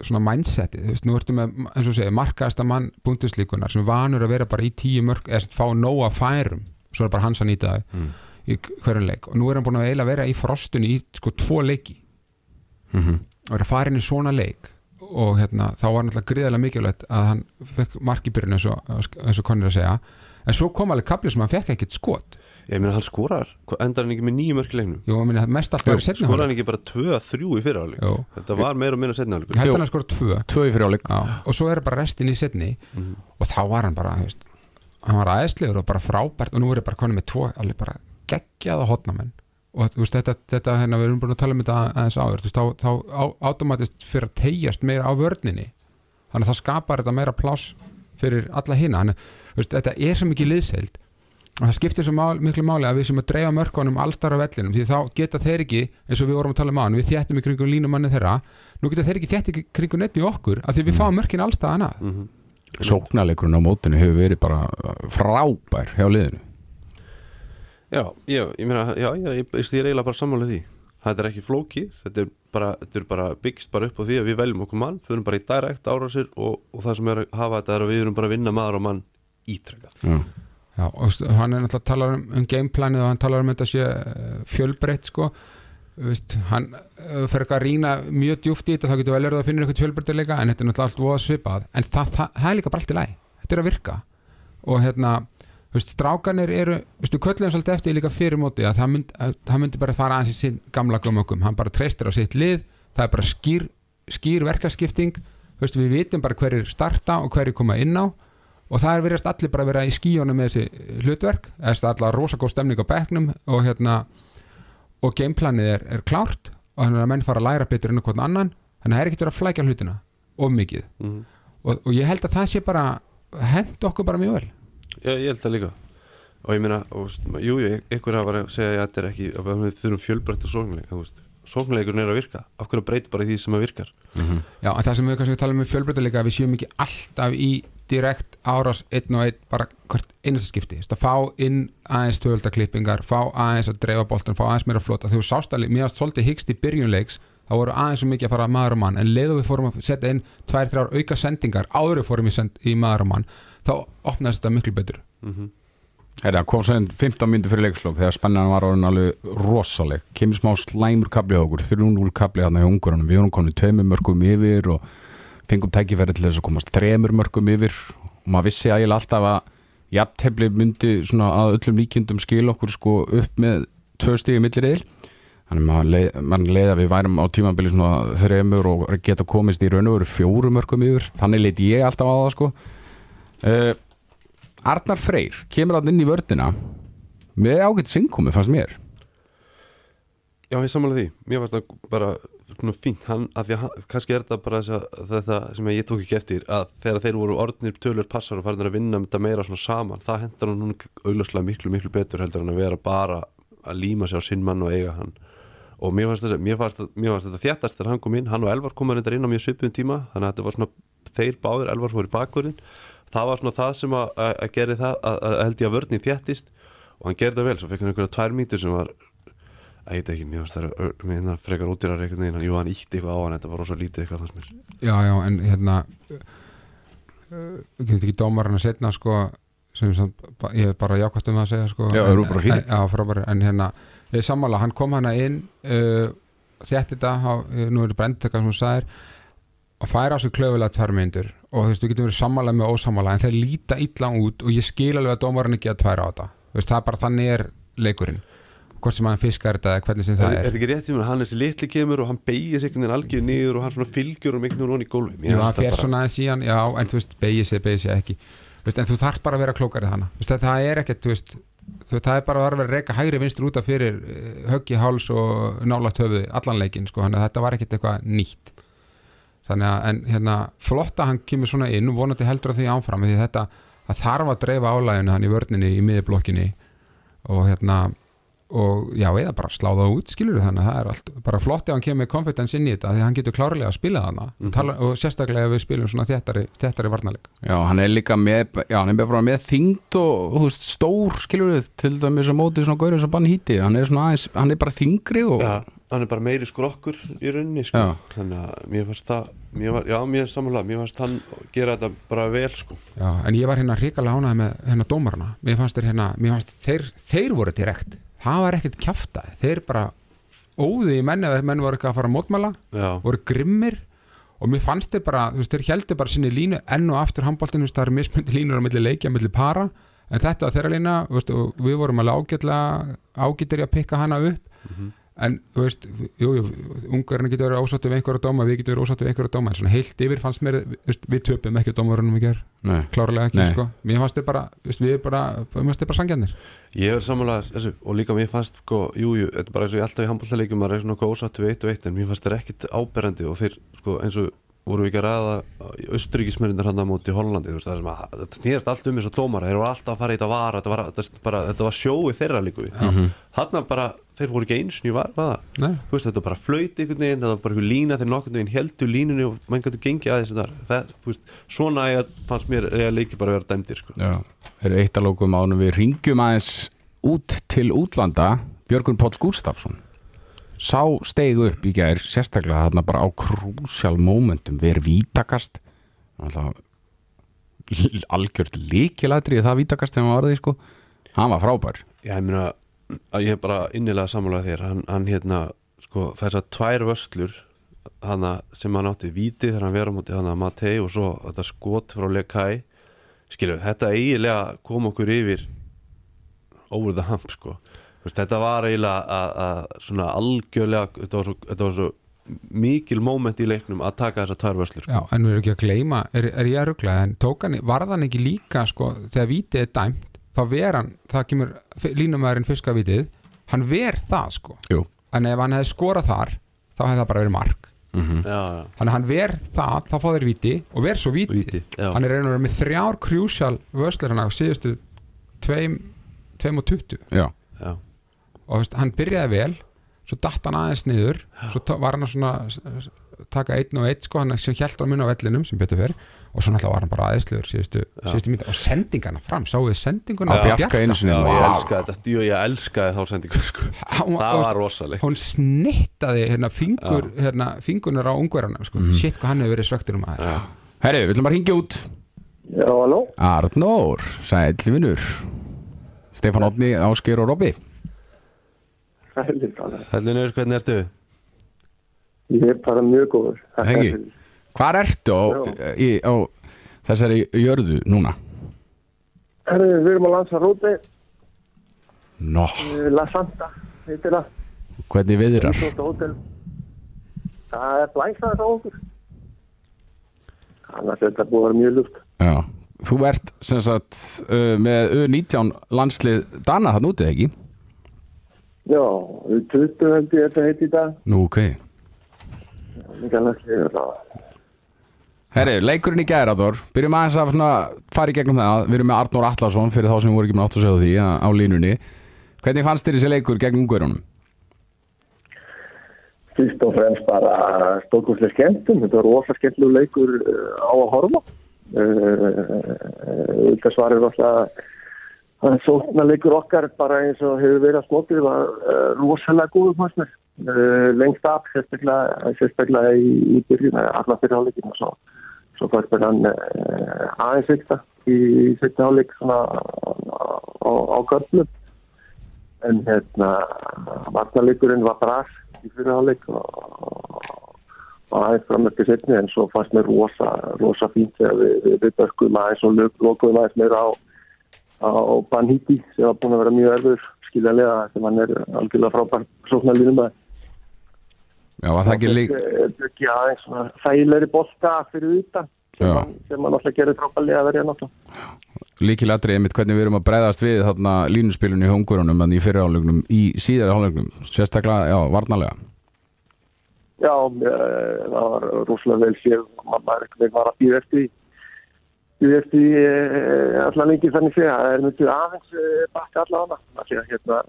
[0.08, 4.24] svona mindseti, þú veist, nú ertu með eins og segja, markaðasta mann búndislíkunar sem vanur
[4.26, 6.64] að vera bara í tíu mörg eða sem fá nóga færum,
[6.94, 8.10] svo er bara hans að nýta það Mm.
[8.48, 9.28] í hverjum leik.
[9.30, 11.96] Og nú er hann búin að eiginlega vera í frostunni í sko tvo leiki.
[12.94, 14.70] Mm og er að fara inn í svona leik.
[15.04, 17.42] Og hérna, þá var náttúrulega gríðarlega mikilvægt að hann
[17.76, 19.98] fekk mark í byrjun eins og, og konir að segja.
[20.48, 22.38] En svo kom alveg kapli sem hann fekk ekkert skot
[22.72, 23.50] Ég meina hann skorar,
[23.84, 25.00] endar hann ekki með nýju mörk í leiknum?
[25.10, 27.64] Jú, minna, mest alltaf verið setni Skorar hann ekki bara 2-3 í
[28.00, 28.14] Jú.
[28.38, 29.74] Þetta var meira og minna setni áleik Ég held Jú.
[29.76, 30.38] hann að skora tvö.
[30.48, 33.16] Tvö í fyrirjáleik Já, og svo er bara restin í setni Mhm.
[33.40, 34.46] og þá var hann bara þú veist,
[35.04, 36.54] hann var aðeinslegur og bara frábært.
[36.54, 37.98] Og nú er ég bara konið með tvo alveg bara
[38.32, 39.32] geggjaða hotnamenn.
[39.76, 42.40] Og þú veist, þetta, þetta hérna, við erum búin að tala um þetta aðeins áður,
[42.40, 45.72] þú veist, þá, þá á, automatist fyrir að tegjast meira á vörninni.
[46.32, 47.74] Þannig að það skapar þetta meira pláss
[48.22, 49.00] fyrir alla hina.
[49.04, 49.16] Þannig,
[49.52, 50.96] þú veist, þetta er svo mikið liðseild
[51.62, 54.42] og það skiptir svo mál, miklu máli að við sem að dreifa mörkunum allstar á
[54.42, 57.12] vellinum því þá geta þeir ekki, eins og við vorum að tala um á við
[57.12, 58.34] þéttum í kringum línumanni þeirra.
[58.82, 61.86] Nú geta þeir ekki þétt í kringum í okkur af því við fáum mörkin allstaðan
[61.90, 62.28] að Mhm.
[62.82, 64.64] Sóknarleikurinn á mótinu hefur verið bara
[65.14, 66.40] frábær hjá liðinu.
[67.94, 70.64] Já, já, ég meina, já, ég, ég, ég er eiginlega bara sammála því.
[71.04, 74.18] Þetta er ekki flókið, þetta er bara, þetta er bara byggst bara upp á því
[74.22, 77.22] að við veljum okkur mann Förum bara í direkt árásir og, og það sem er
[77.24, 79.02] að hafa þetta er að við erum bara að vinna maður og mann
[79.50, 79.92] ítrekka
[80.74, 83.68] Já, og hann er náttúrulega að tala um, um gameplanið og hann talar um þetta
[83.70, 85.28] sé eh, fjölbreytt sko.
[86.04, 89.42] Vist, hann uh, fer ekki að rýna mjög djúft í þetta þá getur vel verið
[89.44, 91.68] að finna eitthvað fjölbreytileika en þetta er náttúrulega allt voða svipað.
[91.78, 94.00] En það, það, það er líka bara allt í læg þetta er að virka.
[94.64, 95.14] Og hérna
[95.76, 99.64] veist, strákanir eru, veistu, köllum svolítið eftir líka fyrir móti að það, mynd, að það
[99.64, 102.64] myndi bara fara aðeins í sinn gamla gömökum hann bara treystir á sitt lið
[102.96, 103.70] það er bara skýr,
[104.18, 105.18] skýr verkaskipting.
[105.62, 108.10] Veistu, við vitum bara hverjir starta og hverjir koma inn á
[108.74, 111.50] og það er verið allir bara að vera í skíjónu með þessi hlutverk.
[111.60, 114.00] Það er allar rosa góð stemning á bekknum og hérna
[115.04, 118.06] og gameplanið er, er klárt og þannig að menn fara að læra betur inn á
[118.08, 118.52] hvern annan.
[118.82, 119.96] Þannig að það er ekkert verið að flækja hlutina
[120.42, 120.86] of mikið.
[121.04, 121.20] Mm.
[121.64, 122.86] og, og ég held að það sé bara
[123.54, 124.48] hend okkur bara mjög vel.
[125.04, 125.74] Já, ég held það líka.
[126.44, 129.06] Og ég meina, og, veist, jú, jú, ykkur hafa verið að segja að þetta er
[129.12, 131.22] ekki að við þurfum fjölbreytta sóknleik.
[131.48, 132.42] Sóknleikurinn er að virka.
[132.60, 133.94] Af hverju breyta bara því sem að virkar?
[134.16, 137.50] Já, en það sem við kannski tala um fjölbreytileika að við séum ekki alltaf í
[137.92, 140.80] direkt árás einn og einn bara hvert einasta skipti.
[140.82, 144.88] Þess að fá inn aðeins tvöldaklippingar fá aðeins að dreifa boltan, fá aðeins meira að
[144.88, 145.12] flota.
[145.12, 148.52] Þegar við sástali, mér svolítið hyggst í byrjunleiks þá voru aðeins svo mikið að fara
[148.52, 149.02] maður og mann.
[149.02, 152.38] En leiðu við fórum að setja inn tvær, þrjár auka sendingar áður við fórum í,
[152.38, 153.28] send, í maður og mann
[153.68, 153.76] þá
[154.14, 155.04] opnaðist þetta miklu betur.
[155.26, 155.52] Mm
[156.22, 160.04] Þetta kom sem 15 myndir fyrir leikslokk þegar spennan var orðin alveg rosaleg.
[160.16, 163.88] Kemur smá slæmur kapli á okkur 3-0 kapli þarna í ungurunum við vorum komin tveimur
[163.90, 164.86] mörgum yfir og
[165.54, 167.78] fengum tækifæri til þess að komast þremur mörgum yfir.
[168.24, 169.54] Og maður vissi að ég alltaf að
[169.94, 173.68] jafntefli myndi svona að öllum líkindum skil okkur sko upp með
[174.02, 174.84] tvö stíði millir eil
[175.54, 179.64] þannig maður leið, maður leið að við værum á tímabili svona þremur og geta komist
[179.64, 181.10] í raun og veru fjóru mörgum yfir.
[181.20, 182.50] Þannig leiti ég alltaf á það sko.
[183.44, 183.74] Uh,
[184.64, 186.50] Arnar Freyr kemur að inn í vördina
[187.36, 188.72] með ágætt syngkomi fannst mér.
[190.50, 192.12] Já, ég samanlega því, mér var þetta bara
[192.60, 195.88] svona fínt, hann, að því að hann, kannski er þetta bara þess þetta sem ég
[195.90, 199.10] tók ekki eftir að þegar þeir voru orðnir tölur passar og farinir að vinna með
[199.10, 202.62] þetta meira svona saman það hendur hann núna augljóslega miklu, miklu betur heldur en að
[202.64, 203.20] vera bara
[203.64, 205.14] að líma sig á sinn mann og eiga hann.
[205.84, 208.44] Og mér fannst, þessi, mér fannst, mér fannst þetta þjættast þegar hann kom inn, hann
[208.44, 211.40] og Elvar komaði reyndar inn á mjög svipum tíma, þannig að þetta var svona þeir
[211.44, 212.60] báðir, Elvar fór í bakvörðin
[213.14, 215.76] það var svona það sem að, að, að geri það að, að held ég að
[215.78, 216.54] vörðin þjættist
[217.00, 218.92] og hann gerði það vel, svo fekk hann einhverja tvær mínútur sem var
[219.84, 222.58] að ég veit ekki, mér varst það mér finnst það frekar útýrar einhvern veginn, jú
[222.58, 224.50] hann ítti eitthvað á hann þetta var rosa lítið eitthvað fannst mér.
[224.80, 226.20] Já, já, en hérna uh,
[227.78, 229.18] við kemum ekki dómarinn að setna sko,
[229.76, 232.44] sem samt ég er bara jákvæmt um það að segja sko, Já, en, eru bara
[232.46, 233.72] en, Já, frábæri, en hérna
[234.14, 236.12] ég er sammála, hann kom hana inn uh,
[236.64, 237.16] þétt þetta,
[237.68, 238.92] nú er þetta brendtöka sem hún sagðir
[239.84, 242.72] og færa á sig klöfulega tvær myndur og þú veist, við getum verið sammála með
[242.72, 246.06] ósammála en þeir líta illa út og ég skil alveg að dómarinn ekki að tværa
[246.06, 246.28] á þetta.
[246.54, 247.44] Þú veist, það er bara þannig er
[247.84, 248.22] leikurinn
[248.84, 250.46] hvort sem hann fiskar þetta eða hvernig sem er, það er er.
[250.48, 252.84] þetta ekki rétt í mér að hann þessi litli kemur og hann beigir sig einhvern
[252.84, 255.62] veginn algjör niður og hann svona fylgjur um einhvern veginn í gólfi Mér Já, það
[255.62, 258.18] fer svona aðeins í hann, já, en þú veist, beigir sig, beigir sig ekki.
[258.64, 261.36] Veist, en þú þarft bara að vera klókari þannig veist, það er ekkert, þú veist
[261.94, 265.10] það er bara að vera að reyka hægri vinstur út af fyrir uh, höggi háls
[265.14, 268.54] og nálægt höfuði allan leikinn, sko, að þetta var ekkert eitthvað nýtt.
[269.48, 273.04] Þannig að, en hérna flotta hann kemur svona inn og vonandi heldur að því áfram
[273.04, 273.44] því þetta,
[273.90, 276.48] það þarf að dreifa álæginu hann í vörninni í miðblokkinni
[277.34, 277.80] og hérna
[278.54, 281.74] og já, eða bara sláða út, skilur þannig að það er allt, bara flott ef
[281.74, 284.52] hann kemur með confidence inn í þetta því hann getur klárlega að spila þarna Mhm.
[284.54, 288.64] Tala, og sérstaklega ef við spilum svona þéttari, þéttari varnarleik Já, hann er líka með,
[288.70, 292.38] já, hann er bara með þyngd og, þú veist, stór, skilur við til dæmis að
[292.38, 295.42] móti svona gaurið sem bann híti hann er svona aðeins, hann er bara þingri og
[295.42, 297.96] Já, hann er bara meiri skrokkur í rauninni sko.
[298.16, 301.22] Þannig að mér fannst það mér var, já, mér samanlega, mér fannst hann
[301.54, 302.76] gera þetta bara vel sko.
[302.98, 303.78] já, en ég var hérna
[308.24, 309.84] það var ekkert kjaftaði þeir bara
[310.58, 313.80] óði í menni að menn voru eitthvað að fara að mótmæla já, voru grimmir
[314.44, 317.26] og mér fannst þeir bara, þú veist, þeir heldur bara sinni línu enn og aftur
[317.28, 319.70] handbóltinu, það eru mismöndi línur á milli leikja, milli para
[320.14, 323.72] en þetta var þeirra lína, þú veist, og við vorum alveg ágætlega, ágættir í að
[323.78, 324.68] pikka hana upp
[325.22, 325.86] en, þú veist,
[326.22, 326.44] jú, jú
[326.94, 329.60] ungarinn getur verið ósáttu við einhverja dóma við getur verið ósáttu við einhverja dóma, en
[329.60, 333.42] svona heilt yfir fannst mér veist, við töpum ekki dómarunum í ger Nei, klárlega ekki,
[333.42, 333.52] Nei.
[333.52, 335.24] sko, mér fannst þeir bara veist, við bara,
[335.54, 336.34] bara sangjannir
[336.80, 339.76] ég er samanlega þessu, og líka mér fannst sko, jú, jú, þetta er bara eins
[339.76, 342.10] og ég alltaf í handbóltaleikum maður er svona ósattu við eitt og eitt en mér
[342.10, 344.32] fannst þeir ekkit áberandi og þeir sko, eins og
[344.64, 345.34] voru við ekki að ræða
[345.98, 349.60] austuríkismörindar hann á móti Hollandi veist, að, þetta snýrst allt um þess að dómara þeir
[349.60, 352.42] voru alltaf að fara í þetta var þetta var, þetta, bara, þetta var sjói þeirra
[352.46, 352.68] líku
[353.36, 353.88] þarna bara,
[354.20, 355.12] þeir voru ekki eins og var
[355.60, 355.76] Nei.
[355.90, 358.54] þú veist, þetta var bara flöyti einhvern veginn, þetta var bara lína þegar nokkurn veginn
[358.56, 360.34] heldur línunni og mann gætu gengið aðeins
[360.72, 363.98] það, veist, svona ég, fannst mér ég leiki bara að vera dæmdir sko.
[364.00, 366.54] þeir eru eitt að lókum ánum við ringjum aðeins
[367.04, 368.38] út til útlanda.
[368.72, 369.83] Björgun Páll Gústafsson
[370.60, 375.60] sá steig upp í gær sérstaklega þarna bara á krúsjál momentum verið vítakast.
[376.22, 376.60] Alltaf
[378.14, 380.56] algjört líkilætrið það vítakast sem hann varði sko.
[381.16, 381.82] Hann var frábær.
[382.04, 382.52] Já, ég meina
[383.14, 384.66] að ég er bara innilega sammálaði þér.
[384.68, 385.40] Hann, hann hérna,
[385.86, 387.38] sko, þessar tvær vöslur
[388.04, 391.48] hana, sem hann átti víti þegar hann vera á móti hana Matei og svo þetta
[391.48, 392.64] skot frá Lekai.
[393.34, 395.48] Skilju, þetta eiginlega kom okkur yfir
[396.74, 397.58] over the hump, sko
[398.04, 401.92] veist, þetta var eiginlega að, að svona algjörlega, þetta var svo, þetta var svo
[402.56, 404.94] mikil moment í leiknum að taka þessar tvær vöslur, sko.
[404.96, 407.58] Já, en við erum ekki að gleyma, er, er ég að ruggla en tók hann,
[407.68, 411.52] varð hann ekki líka sko, þegar vítið er dæmt, þá ver hann það kemur
[412.00, 413.04] línumæðurinn fiska vítið
[413.54, 414.82] hann ver það sko Jú.
[415.14, 416.34] en ef hann hefði skorað þar
[416.74, 420.08] þá hefði það bara verið mark mm Já, já, þannig hann ver það, þá fá
[420.16, 421.92] þeir víti og ver svo víti, víti, já.
[421.94, 424.72] hann er reynur með þrjár krjúsjál vöslir hann á síðustu
[425.46, 425.78] tveim,
[426.42, 427.28] tveim og tuttu já, já.
[428.48, 429.54] Og veist, hann byrjaði vel
[430.04, 432.34] svo datt hann aðeins niður svo var hann að svona
[433.32, 435.94] taka einn og einn sko, hann sem hjælt á mun á vellinum sem betur fyrr
[436.34, 438.48] og svo náttúrulega var hann bara aðeinsluður síðustu, síðustu mínútu.
[438.50, 441.14] Og sendingana fram, sáu þið sendinguna á Bjarka einu sinni.
[441.14, 443.68] Já, ég elskaði þetta, jú, ég elskaði þá sendingu, sko.
[443.94, 445.04] Það var rosalegt.
[445.06, 448.82] Hún snittaði hérna, fingur, hérna, fingunar á ungverðanum sko.
[448.98, 450.50] shit hvað hann hefur verið svektur um aðeins.
[450.84, 451.78] Herri, við ætlum að ringja út.
[452.50, 453.00] Já, halló?
[453.30, 454.58] Arnór, sæll
[459.16, 460.78] Hellinur, hvernig ertu?
[462.34, 463.42] Ég er bara mjög góður.
[463.68, 463.92] Hengi.
[464.58, 465.24] Hvar ertu á,
[465.78, 466.14] í, á
[466.88, 468.14] þessari jörðu núna?
[469.50, 470.74] Herru, við erum að lansa róti,
[472.24, 472.46] Nó,
[472.94, 473.50] La Santa,
[473.88, 474.28] heitir það.
[474.94, 475.58] hvernig viðrar?
[477.52, 478.78] Það er blæsaðið á okkur.
[480.74, 481.98] Annars er þetta búið að vera mjög luft.
[482.24, 482.36] Já,
[482.88, 484.00] þú ert sem sagt
[484.30, 487.28] uh, með U19 landslið Dana þann útið ekki?
[488.72, 488.84] Já,
[489.28, 490.94] við 20 held ég þetta heiti í dag.
[491.10, 491.40] Nú, ok
[493.04, 493.90] Líka landslið er það.
[495.34, 497.52] Herri, leikurinn í gæraður Byrjum aðeins að svona,
[497.94, 500.46] fara í gegnum það Við erum með Arnór Atlason fyrir þá sem voru ekki með
[500.46, 501.74] átt að segja því á, línunni
[502.44, 504.02] Hvernig fannst þér þessi leikur gegn ungverunum?
[506.38, 508.82] Fyrst og fremst bara stórkoslega skemmtum.
[508.82, 511.22] Þetta var rosa skemmtlegu leikur uh, á að horfa.
[513.64, 514.64] Það svarir alltaf
[515.44, 519.80] að sókna leikur okkar bara eins og hefur verið að smótið var uh, rosalega góður
[519.82, 520.14] fannst mér.
[520.44, 524.94] Uh, lengst af, sérstaklega, í, í byrjun, allar fyrir hálfleikin og svo,
[525.60, 528.18] svo fannst mér hann uh, aðeins vikta í
[528.60, 529.38] setja svona
[530.64, 531.48] á, köflum
[532.64, 533.30] en hérna
[534.16, 535.30] varnarleikurinn var bras
[535.64, 536.44] í fyrirháleik og,
[538.12, 541.78] og aðeins fram eftir setni en svo fannst mér rosa, rosa fínt þegar við, við,
[541.84, 543.88] við börkum aðeins og lokuðum aðeins meira á,
[544.84, 544.92] á
[545.32, 550.04] Banhíti sem var búin að vera mjög erfur skiljanlega sem hann er algjörlega frábær sóknarlínum
[550.06, 550.12] að
[551.64, 552.32] Já, var það ekki leik
[552.90, 555.94] ekki aðeins svona þægilegri bolta fyrir utan sem Já.
[555.96, 558.42] hann, hann alltaf gerir frábærlega að verja náttúrulega
[558.84, 563.04] líkilatri einmitt hvernig við erum að bregðast við þarna línuspilunni í ungverunum en í fyrirhálegnum
[563.14, 565.54] í síðari hálegnum sérstaklega, já, varnalega
[567.04, 571.08] Já, eh, það var rosalega vel séð og maður var að býða eftir því.
[572.24, 576.24] Býða eftir því, eh, allan lengi þannig sé að það er myndið aðeins eh, bakka
[576.24, 577.40] alla hana Af því að, hérna,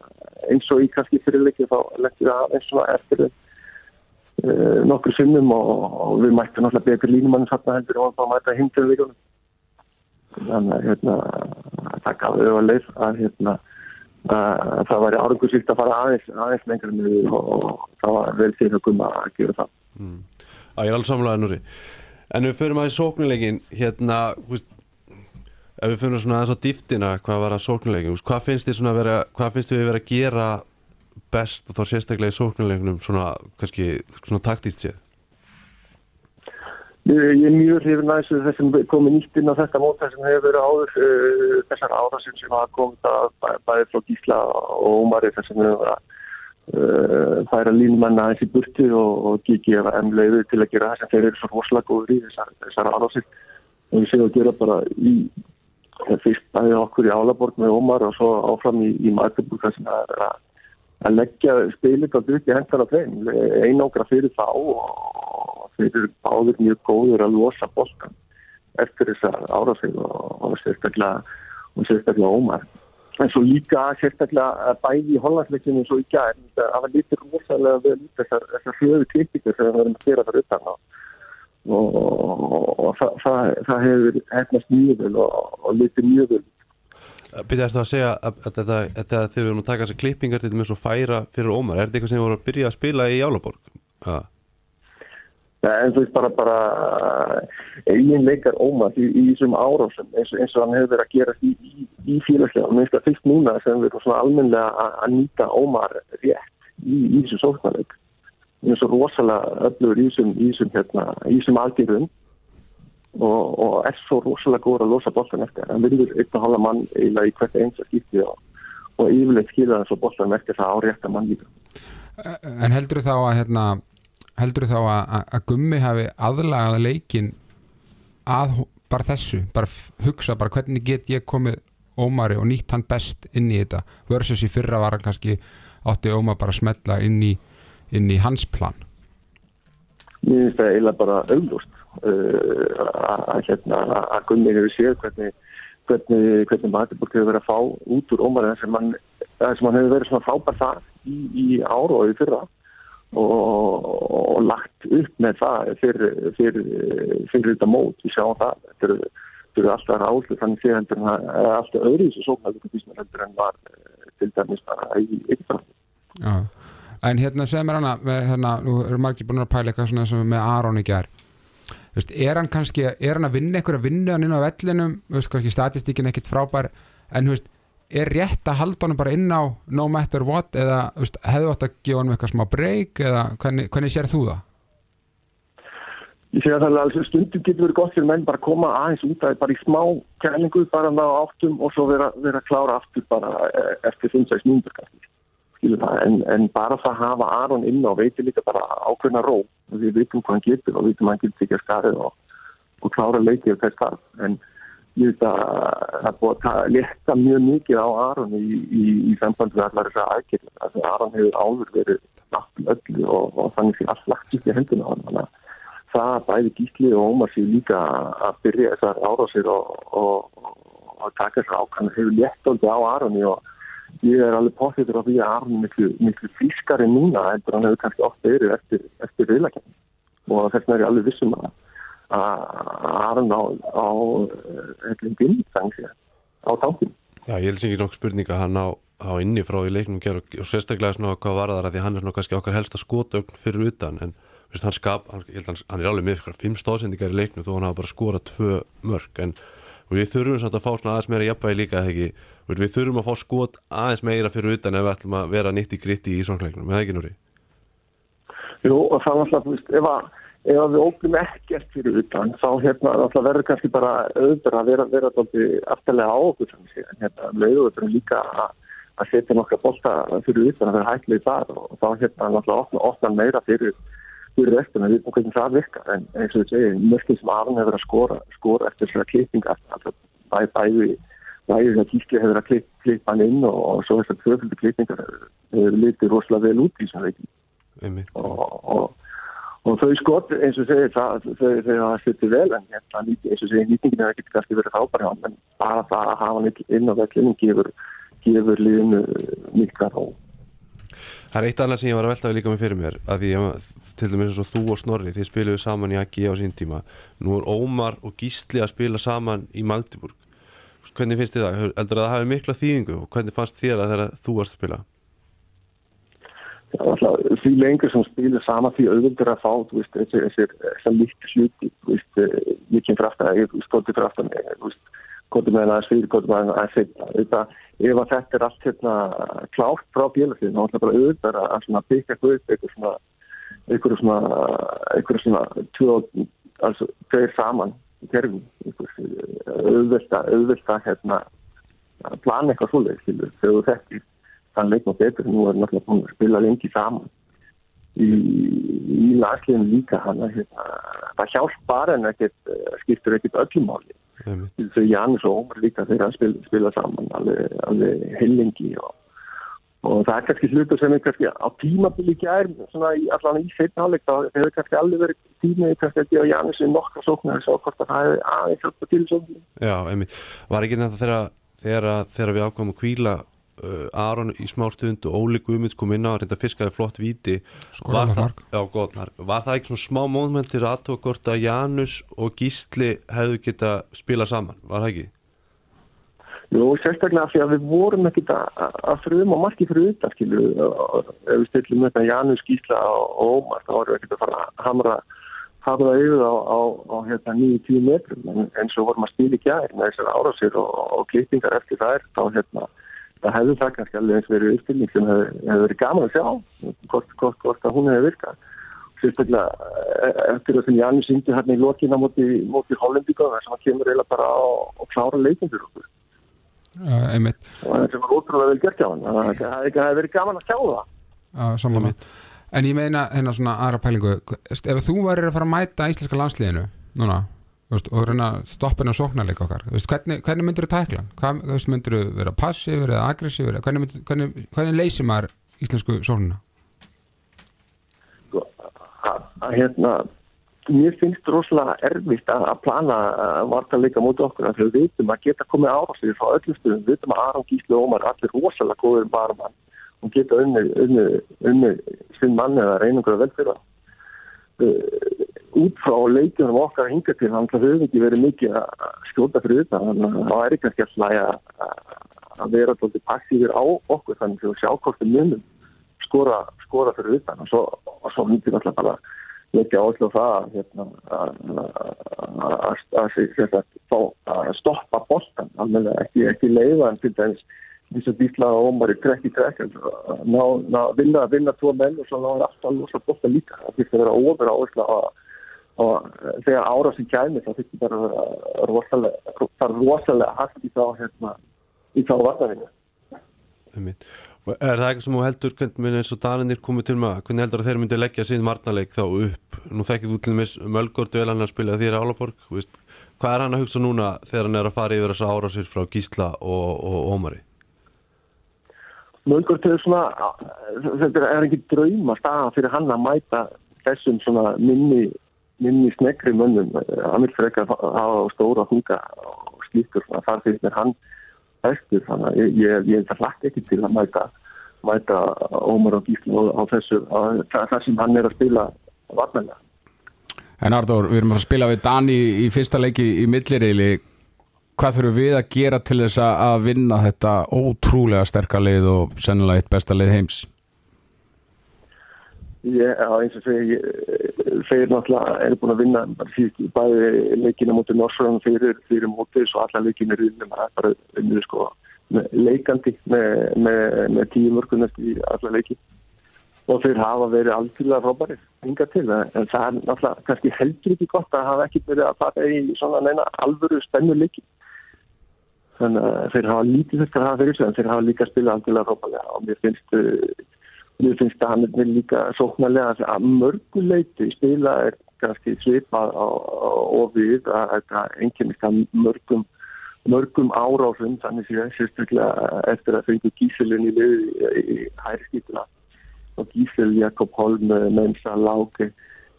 [0.51, 5.71] eins og í kannski fyrirleiki þá lengur það aðeins eftir uh, nokkur sinnum og,
[6.07, 9.17] og við mættum náttúrulega betur línumann þarna heldur og bara mæta hindrun leikunum
[10.35, 11.17] þannig að hérna,
[12.05, 13.57] það gaf auðvitað leið að hérna
[14.35, 16.95] að það væri árangursvíkt að fara aðeins, aðeins lengur
[17.29, 19.75] og, og það var vel fyrir okkur að gera það.
[20.75, 21.59] Já, ég er alveg samlega Núri
[22.35, 24.19] En við förum aðeins sóknuleikin hérna,
[24.51, 24.67] veist
[25.79, 28.79] ef við förum svona aðeins á dýftina hvað var að sóknuleikin, veist, hvað finnst þið
[28.79, 30.49] svona að vera hvað finnst þið við vera að gera
[31.35, 33.27] best og þá sérstaklega í sóknuleikunum svona,
[33.61, 33.89] kannski,
[34.25, 35.01] svona taktíkt séð?
[37.05, 40.47] Ég, er mjög hrifin að þessu þessum komið nýtt inn á þetta móta sem hefur
[40.47, 45.33] verið áður uh, þessar árásinn sem hafa komið að bæ, bæði frá Gísla og Ómari
[45.37, 46.14] þessum hefur að uh,
[47.51, 51.11] færa línumanna aðeins í burtu og, og gefa enn leiðu til að gera það sem
[51.13, 53.27] þeir eru svo rosalega góður í þessar, árásinn
[53.93, 55.15] og við séum að gera bara í
[56.25, 60.41] fyrst bæði okkur í Álaborg með Ómar og svo áfram í, í Magdeburg að
[61.05, 63.29] að leggja spilit og drukkja hendan á þeim.
[63.61, 68.15] Einangra fyrir þá og eru báður mjög góður að losa boltan
[68.83, 71.21] eftir þessar og sérstaklega
[71.75, 72.65] og sérstaklega ómar
[73.23, 77.83] en svo líka sérstaklega bæði í Hollandsleikinu eins og í gær það var lítið rosalega
[77.85, 80.81] vel út þessar, þessar hlöðu kritikir sem við verðum að gera þar utan og,
[81.79, 81.95] og,
[82.89, 86.45] og það, það, það hefur hefnast mjög vel og, og lítið mjög vel
[87.35, 90.69] Byrja eftir að segja að, þetta, þegar við erum að taka þessar klippingar þetta með
[90.71, 93.17] svo færa fyrir Ómar er þetta eitthvað sem við vorum að byrja að spila í
[93.27, 93.73] Álaborg?
[94.07, 94.21] Ja.
[95.65, 96.57] En þú veist bara, bara
[97.89, 101.35] eigin leikar ómað í, í þessum árásum eins, eins og hann hefur verið að gera
[101.41, 104.99] í, í, í félagslega og minnst að fyrst núna sem við erum svona almennilega að,
[105.07, 107.97] að nýta ómar rétt í, þessum sóknarleik.
[108.65, 111.07] Eins og rosalega öflugur í þessum, hérna,
[111.65, 112.07] aðgerðum.
[113.15, 115.69] Og, og er svo rosalega góður að losa boltan eftir.
[115.71, 118.41] Hann vinnur eitt og halva mann eiginlega í hvert eins að skipti og,
[118.99, 121.47] og yfirleitt skilja það svo boltan eftir það á rétta mann líka.
[122.43, 123.67] En heldur þá að hérna,
[124.41, 127.33] heldur þá að, að- Gummi hafi aðlagað leikin
[128.27, 129.69] að bara þessu, bara
[130.05, 131.61] hugsa bara hvernig get ég komið
[131.95, 135.37] Ómari og nýtt hann best inn í þetta versus í fyrra var hann kannski
[135.87, 137.37] átti Ómar bara að smetla inn í,
[137.95, 138.75] inn í hans plan.
[140.25, 143.81] Mér finnst það eiginlega bara augljóst uh, hérna,
[144.17, 145.31] að Gunni hefur séð hvernig,
[145.87, 147.59] hvernig, hvernig Magdeburg hefur verið að fá
[147.99, 148.91] út úr hann,
[149.39, 152.43] eða sem hann hefur verið svona frábær það í, í ára og í fyrra
[153.21, 153.87] og,
[154.35, 156.67] og lagt upp með það fyrir, fyrir,
[157.33, 158.61] fyrir þetta mót, við sjáum það.
[158.69, 158.99] Þetta eru,
[159.55, 163.59] þetta alltaf ráðlu þannig séð heldur en það er alltaf öðru þessu sóknarleikum en var
[163.71, 165.63] eh, til dæmis bara í ykkur
[166.21, 166.35] Já.
[167.05, 170.25] En hérna segir mér hana, hérna, nú eru margir búin að pæla eitthvað svona sem
[170.25, 170.87] með Aron í
[171.95, 174.43] Þú veist, er hann kannski, er hann að vinna eitthvað að vinna hann inn á
[174.43, 176.73] vellinum, veist, kannski statistíkin ekkit frábær,
[177.15, 177.47] en veist
[177.91, 181.67] er rétt að halda honum bara inn á no matter what, eða veist, hefðu átt
[181.67, 184.43] að gefa honum eitthvað smá break, eða hvernig, hvernig sér þú það?
[186.35, 189.05] Ég að það er alveg stundum getur verið gott fyrir menn bara að koma aðeins
[189.07, 189.81] út af bara í smá
[190.25, 194.43] kælingu bara ná áttum og svo vera, vera að klára aftur bara eh, eftir 5-6
[194.49, 195.11] mínútur kannski.
[195.63, 199.37] Það, en, en bara það að hafa Aron inn og veitir líka bara ákveðna ró
[199.45, 202.19] og við veitum hvað hann getur og veitum að hann getur ekki að skarið og,
[202.83, 203.97] og klára leikið þess þar.
[204.27, 204.37] En
[205.01, 205.39] ég veit að
[205.93, 209.65] það er búið að ta- létta mjög mikið á Aron í, í, í sambandi við
[209.69, 210.53] allar þessar aðgerðir.
[210.61, 212.03] Þannig að Aron hefur áður verið
[212.35, 215.05] náttúrulega öllu og, og þannig sé allt lagt í hendina á hann.
[215.09, 215.33] Þannig að
[215.95, 217.81] það að bæði Gísli og Ómar séu líka
[218.29, 220.47] að byrja þessar árásir og, og,
[220.99, 223.53] og, taka þessar ákvæmur hefur léttóldi á Aroni og
[224.03, 227.69] ég er alveg positur á því að Aroni er miklu, miklu frískari núna heldur hann
[227.69, 231.47] hefur kannski oft verið eftir viðlækjum og þess vegna er ég alveg vissum að
[232.15, 233.43] að Aron á,
[234.91, 235.89] eitthvað sé
[236.45, 236.93] á tankin.
[237.25, 240.27] Já, ég held sem ekki nokkuð spurninga hann á, á inni frá í leiknum og,
[240.29, 243.39] og sérstaklega svona hvað var það að því hann er svona kannski okkar helsta skotögn
[243.41, 244.13] fyrir utan en
[244.53, 247.19] veist, hann skap, hann, ég held hann, hann er alveg með fyrir fimm stóðsendingar í
[247.23, 249.33] leiknum þó hann hafa bara skorað tvö mörg en
[249.95, 252.09] við þurfum samt að fá svona aðeins meira jafnvægi líka eða ekki,
[252.45, 255.53] Veist, við þurfum að fá skot aðeins meira fyrir utan ef við ætlum að vera
[255.55, 257.15] nýtt í gritti í svonleiknum, eða ekki núri?
[258.65, 263.71] Jú, og það var alltaf, ef við ógnum ekkert fyrir utan þá hérna verður kannski
[263.73, 265.11] bara auðvitað að vera, vera
[265.73, 268.51] aftalega á okkur en hérna leiðuður líka að,
[269.01, 269.95] að setja nokkra bolta
[270.27, 273.73] fyrir utan að vera hættilega þar og þá hérna opna meira fyrir
[274.35, 277.59] fyrir restina, við veitum hvernig það virkar en eins og við segjum, mörgum sem Aron
[277.61, 279.57] hefur að skora skora eftir svona klippinga
[280.35, 280.89] bæði bæði
[281.49, 285.05] bæði þegar Gísli hefur að klipp, klippa hann inn og, og svo þessar tvöföldu klippingar
[285.55, 288.91] hefur litið rosalega vel út í svona veikin og, og,
[289.65, 293.49] og þau skot eins og segir það þau, hafa setið vel en hérna, eins og
[293.53, 296.93] segir nýtingin hefur ekki kannski verið frábæri hann en bara það að hafa hann inn
[296.93, 297.71] á vellinu gefur,
[298.27, 299.03] gefur liðinu
[299.57, 300.11] mikla ró
[300.95, 303.25] Það er eitt annað sem ég var að velta við líka með fyrir mér að
[303.25, 303.65] því að
[303.99, 306.85] til dæmis eins og þú og Snorri þið spiluðu saman í AG á sín tíma
[307.19, 310.15] nú er Ómar og Gísli að spila saman í Magdeburg
[310.95, 311.57] hvernig finnst þið það?
[311.79, 314.59] Heldur að það hafi mikla þýðingu og hvernig fannst þér að þegar þú varst að
[314.61, 314.79] spila?
[316.75, 321.71] Því lengur sem spilir sama því auðvitað að fá veist, þessi, þessi, þessi líkt hluti
[322.19, 322.39] eh,
[322.75, 323.53] ég kem fyrir aftan ég
[324.31, 324.95] mig þú veist,
[325.35, 326.75] goti með aðeins fyrir, goti með aðeins
[327.19, 327.43] þetta,
[327.79, 328.95] ef að þetta er allt hérna
[329.55, 332.95] klárt frá bjölusinn, þá er það bara auðvitað að byggja upp eitthvað svona
[333.71, 334.19] eitthvað svona
[334.95, 335.43] eitthvað svona
[336.69, 337.75] altså, tveir saman
[339.65, 341.23] auðvitað, auðvitað hérna
[342.05, 342.75] að plana eitthvað
[343.05, 344.03] skilur, þegar þú þekkir
[344.55, 347.11] þann leiknum betur, nú er náttúrulega búin að spila lengi saman
[347.95, 350.67] í, í landsliðinu líka hann að hérna,
[351.19, 353.95] það hjálpar en ekkert, eh, skiptur ekkert öllum máli
[354.25, 354.69] Einmitt.
[354.75, 358.95] þau Janus og Ómar líka þegar að spila, spila saman alveg, alveg heilengi og,
[359.85, 363.47] og það er kannski hlutur sem er kannski á tímabili gær svona í allan í
[363.59, 367.59] setnáleik þá hefur kannski alveg verið tímið kannski að gefa Janusi nokkra sóknar og svo
[367.61, 370.19] hvort að það hefur aðeins hjálpa til sóknar Já, einmitt.
[370.51, 371.03] Var ekki þetta
[371.65, 373.17] þegar, þegar, við ákvæmum að kvíla
[373.95, 377.37] Aron í smá stund og Óli Guðmunds kom inn á að reynda fiskaði flott víti
[377.73, 378.43] Skoraði Var það- mark.
[378.53, 378.95] Já, gott.
[379.19, 383.83] Var það ekki svona smá móment til aðtók hvort að Janus og Gísli hefðu geta
[383.93, 385.07] spila saman, var það ekki?
[386.55, 390.43] Jú, sérstaklega því að við vorum ekkit að, að frum og marki fyrir utan, skilu,
[390.63, 394.43] og ef við stillum þetta Janus Gísla og Ómar, þá erum við ekkit að fara
[394.43, 394.95] að hamra,
[395.67, 396.59] hamra yfir á, á,
[396.95, 400.59] á hérna, 9-10 metrum, en, en svo vorum að spila í gær með þessar árásir
[400.63, 402.69] og, og klippingar eftir þær, þá hérna,
[403.25, 406.27] það hefði það kannski alveg eins verið uppstilling sem hefði, hefði verið gaman að sjá,
[406.93, 408.51] hvort, hvort, hvort að hún hefði virkað.
[409.01, 409.71] Sérstaklega
[410.05, 413.65] eh, eftir það sem Janus syndi hérna í lokina móti, móti Hollendíka, þar sem hann
[413.65, 414.43] kemur eiginlega bara á,
[414.81, 415.91] á klára leikin fyrir okkur.
[416.75, 420.41] Uh, einmitt, og þetta var ótrúlega vel gert hjá hann að það hefði verið gaman
[420.41, 420.81] að sjá það.
[421.35, 421.93] Uh,
[422.55, 424.17] en ég meina hérna svona aðra pælingu.
[424.51, 426.67] Ef þú værir að fara að mæta íslenska landsliðinu
[426.99, 427.23] núna
[427.73, 429.65] veist, og reyna að stoppa hennar sóknarleika okkar.
[429.73, 431.05] Veist, hvernig, hvernig myndir þú tækla
[431.53, 435.33] veist, myndir þú vera passífur eða aggressífur hvernig, myndir- hvernig, hvernig leysir maður
[435.65, 436.41] íslensku sóknuna?
[438.29, 438.45] sko,
[439.09, 439.95] að, að hérna
[440.73, 442.95] mér finnst rosalega erfitt að, að plana
[443.53, 447.13] vartanleika mútið okkur því við vitum að geta komið árásir frá öllum stöðum, við vitum
[447.13, 449.57] að Aron Gísli og Ómar allir rosalega góður barmann
[450.05, 451.05] og geta unni, unni,
[451.45, 451.75] unni
[452.21, 453.61] sinn mann eða reynungur að vel fyrir það
[454.65, 455.24] uh,
[455.61, 459.43] út frá leikjunum okkar hinga til þannig að við höfum ekki verið mikið að skjóta
[459.45, 461.27] fyrir þetta þannig að það er ekki að slæja
[462.35, 465.43] að vera alltaf passífir á okkur þannig að við sjá hvort við munum
[466.15, 467.43] skora, skora fyrir utan.
[467.45, 468.95] Og svo, og svo myndir alltaf bara
[469.55, 471.69] leggja áherslu á það hérna, að, að,
[472.45, 472.65] að,
[473.03, 473.61] að, að,
[473.95, 477.45] að, að stoppa boltan alveg ekki, ekki leiða en til dæmis
[477.95, 479.69] þess að Bísla og Ómar í trekk í trekk að
[480.99, 483.61] vinna, vinna tvo menn og svo ná er alltaf losa boltan líka.
[483.63, 484.99] Það fyrir að vera ofur áherslu á
[485.83, 486.07] og
[486.47, 489.35] þegar ára sem kæmi þá fyrir bara að vera rosalega,
[489.73, 491.35] rosalega hægt í þá hérna,
[491.99, 492.15] í þá.
[494.45, 497.23] Og Er það eitthvað sem þú heldur hvernig eins og Dalinir komið til með?
[497.25, 499.57] Hvernig heldur að þeir myndi leggja sín marnarleik þá upp?
[499.73, 502.37] Nú þekkið þú til dæmis Mölgård vel hann að spila þér Álaborg.
[502.53, 502.77] Veist,
[503.23, 505.87] hvað er hann að hugsa núna þegar hann er að fara yfir þessa árásir frá
[505.89, 507.41] Gísla og, og Ómari?
[509.25, 510.05] Mölgur til svona
[511.01, 513.47] þetta er ekki drauma staða fyrir hann að mæta
[513.87, 515.07] þessum svona minni,
[515.63, 516.73] minni snegri mönnum.
[517.05, 520.95] Hann vil freka að hafa stóra hunga og svona þar fyrir mér hann
[521.65, 522.03] bestur.
[522.09, 524.29] Þannig að ég, ég, ég það hlakka ekki til að mæta
[524.85, 528.67] mæta Ómar og Gísla á, þessu á, það sem hann er að spila
[529.15, 529.61] varnælega
[530.65, 533.91] En Ardór, við erum að spila við Dani í fyrsta leiki í millirriðli
[534.81, 539.63] hvað þurfum við að gera til þess að vinna þetta ótrúlega sterka lið og sennilega
[539.63, 540.41] eitt besta lið heims
[542.65, 543.77] Ég, já, eins og segi,
[544.71, 547.09] þeir náttúrulega eru búin að vinna síðan bæði
[547.43, 551.67] leikina mútið Norsson fyrir, fyrir mútið svo alla leikina er unnum að bara unnum sko
[552.33, 553.29] leikandi með,
[553.67, 555.77] með, með tíu mörgunast í alla leiki.
[556.73, 561.11] Og þeir hafa verið algjörlega frábæri hinga til, en það er náttúrulega kannski heldur ekki
[561.13, 564.41] gott að hafa ekki verið að fara í svona neina alvöru spennu leiki.
[565.83, 568.57] Þannig að þeir hafa lítið þetta að hafa fyrir sig en þeir hafa líka spilað
[568.57, 570.45] algjörlega frábælega og mér finnst uh,
[571.03, 577.49] Mér finnst að hann er líka sóknarlega að mörguleiti spila er kannski svipað og við
[577.51, 579.43] að þetta einkennist að mörgum,
[580.11, 585.65] mörgum árásum þannig sé sérstaklega eftir að fengu Gíselin í liði í hæriskýtuna
[586.39, 588.91] og Gísel, Jakob Holm, Mensa, Láke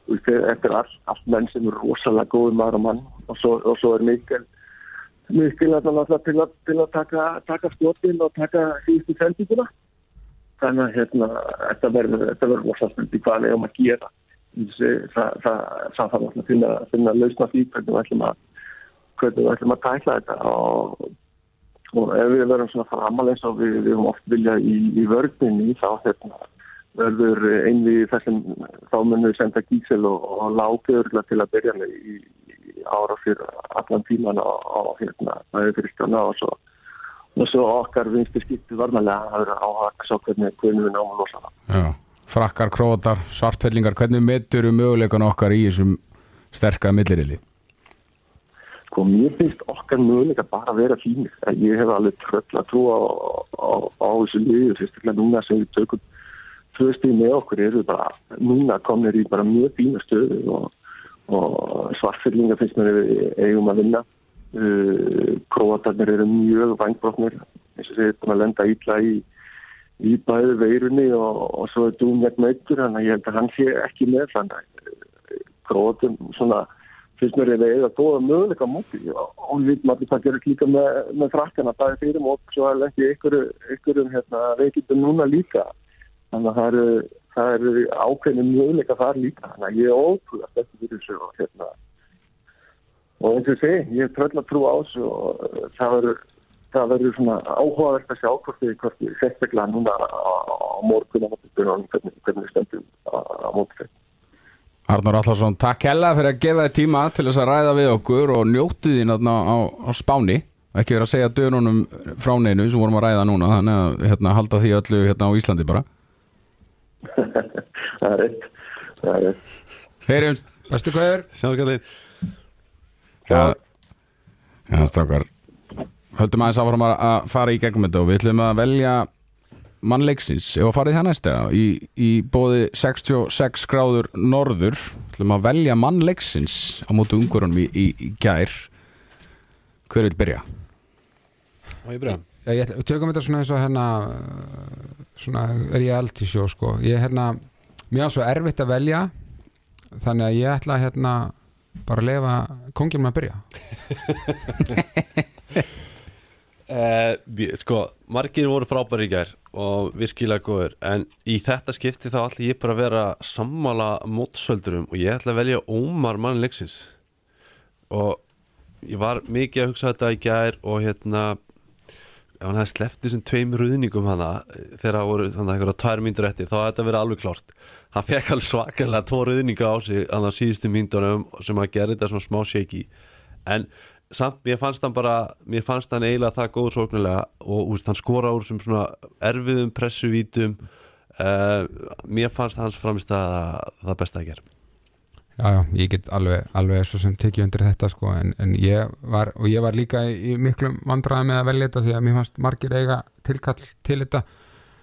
[0.08, 3.01] eftir allt, allt menn sem er rosalega góður maður og mann.
[3.28, 4.45] Og svo, og svo er Mikkel.
[5.34, 9.66] Mikkel að það til að, til að taka, taka stjórnin og taka síðustu sendinguna
[10.66, 11.30] þannig að hérna,
[11.61, 14.11] þetta verður rosalega hvað við erum að gera.
[15.16, 15.45] Það,
[15.97, 18.41] þarf að finna, finna lausna því hvernig við ætlum að
[19.20, 20.38] hvernig við ætlum að tækla þetta.
[20.51, 21.07] Og,
[21.95, 25.76] og ef við verðum svona framalega eins og við, höfum oft vilja í, í vörðinni
[25.82, 26.39] þá hérna,
[26.99, 28.41] verður einvi þessum
[28.91, 32.16] þá munum við senda gísel og, og lágöður til að byrja með í,
[32.76, 33.43] í ára fyrir
[33.76, 36.55] allan tíman og, og hérna, það er fyrir stjána og svo
[37.36, 41.42] og svo okkar vinstu skipti varnalega að vera áhag sjá hvernig, við náum að losa
[41.44, 41.90] það.
[42.36, 45.98] Frakkar, krótar, svartfellingar hvernig metur um möguleikan okkar í þessum
[46.56, 47.38] sterkaða millirriðli?
[48.88, 51.34] Sko, mér finnst okkar möguleika bara að vera fínir.
[51.60, 53.04] Ég hef alveg tröll að trúa á,
[53.60, 53.70] á,
[54.00, 56.04] á þessu liðu, fyrstaklega núna sem við tökum
[56.76, 58.10] tvöstið með okkur eru bara
[58.40, 60.66] núna komnir í bara mjög fína stöðu og,
[61.32, 63.00] og svartfellingar finnst mér
[63.38, 64.02] eigum að vinna
[64.56, 67.34] Uh, króatarnir eru mjög vangbrotnir
[67.76, 69.16] eins og þeir er búin að lenda ítla í,
[69.99, 73.49] í bæðu veirunni og, og svo er dúmjart meitur þannig að ég held að hann
[73.58, 74.93] sé ekki með þannig að
[75.68, 76.62] króatum svona
[77.20, 80.99] fyrst mér er það eða góða möguleika múti og við að það gerir líka með,
[81.20, 85.66] með frakkana bæði fyrir og svo er ekki ykkurum hérna, veikindum núna líka.
[86.32, 89.51] Þannig að það eru, eru ákveðinu möguleika þar líka.
[89.53, 91.70] Þannig að ég er ótrúlega þetta fyrir þessu og hérna
[93.26, 95.43] og eins og segi, ég er tröll að trú á þessu og
[95.80, 96.15] það eru
[96.76, 101.26] það verður svona áhugavert að sjá hvort þið, hvort þið sérstaklega núna á, á morgun
[101.26, 103.93] á morgun hvernig, hvernig við stöndum á, á móti þeim.
[104.95, 108.34] Arnur Allarsson, takk hella fyrir að gefa þið tíma til þess að ræða við okkur
[108.36, 109.55] og njóttu þín þarna á,
[109.88, 110.39] á spáni
[110.76, 111.84] ekki vera að segja dönunum
[112.21, 115.38] frá neinu sem vorum að ræða núna þannig að hérna, halda því öllu hérna á
[115.39, 115.86] Íslandi bara
[118.01, 118.45] það er rétt,
[118.99, 119.55] það er rétt.
[120.05, 121.26] Heyrum Bestu hverjur?
[121.38, 121.82] Þeir
[123.30, 123.55] Já,
[124.69, 124.86] já.
[124.89, 125.26] Strákar.
[126.15, 128.93] Höldum aðeins áfram að að fara í gegnum þetta og við ætlum að velja
[129.86, 131.65] mannleiksins ef að farið það næsta í,
[132.01, 134.78] í bóði 66 gráður norður
[135.11, 136.55] ætlum að velja mannleiksins
[136.88, 138.53] á mótu ungurunum í, í, í gær.
[139.91, 140.39] Hver vil byrja?
[141.86, 142.17] Og ég byrja?
[142.45, 143.86] Já, ég ætla, tökum þetta svona eins og hérna
[145.17, 146.76] svona reality show sko.
[146.86, 147.32] Ég hérna,
[147.89, 149.07] mér á svo erfitt að velja
[150.03, 151.13] þannig að ég ætla hérna
[151.88, 152.36] bara að lefa
[152.78, 153.36] kongin með að byrja.
[156.65, 162.23] Við- sko, margir voru frábæri í gær og virkilega góður en í þetta skipti þá
[162.26, 166.88] ætla ég bara að vera sammála mótsöldurum og ég ætla að velja Ómar mann leiksins.
[167.93, 168.17] Og
[168.82, 171.23] ég var mikið að hugsa þetta í gær og hérna
[172.36, 174.30] ef hann hefði sleppt þessum tveim ruðningum hana
[174.80, 177.54] þegar það voru þannig að eitthvað tvær myndur eftir þá hefði þetta verið alveg klárt.
[177.96, 182.12] Hann fekk alveg svakalega tvo ruðninga á sig að síðustu myndunum sem að gera þetta
[182.12, 182.82] svona smá shaky.
[183.56, 183.68] En
[184.12, 188.00] samt, mér fannst hann bara mér fannst hann eiginlega það góður sóknulega og úst, hann
[188.00, 188.88] skora úr sem svona
[189.24, 190.58] erfiðum pressuvítum.
[191.16, 191.64] Uh,
[192.12, 194.55] mér fannst hans framist að það besta að gera
[195.36, 198.94] Já, já, ég get alveg, alveg svo sem tekið undir þetta sko, en, en ég
[199.04, 202.16] var og ég var líka í, miklum vandræði með að velja þetta því að mér
[202.20, 204.22] fannst margir eiga tilkall til þetta.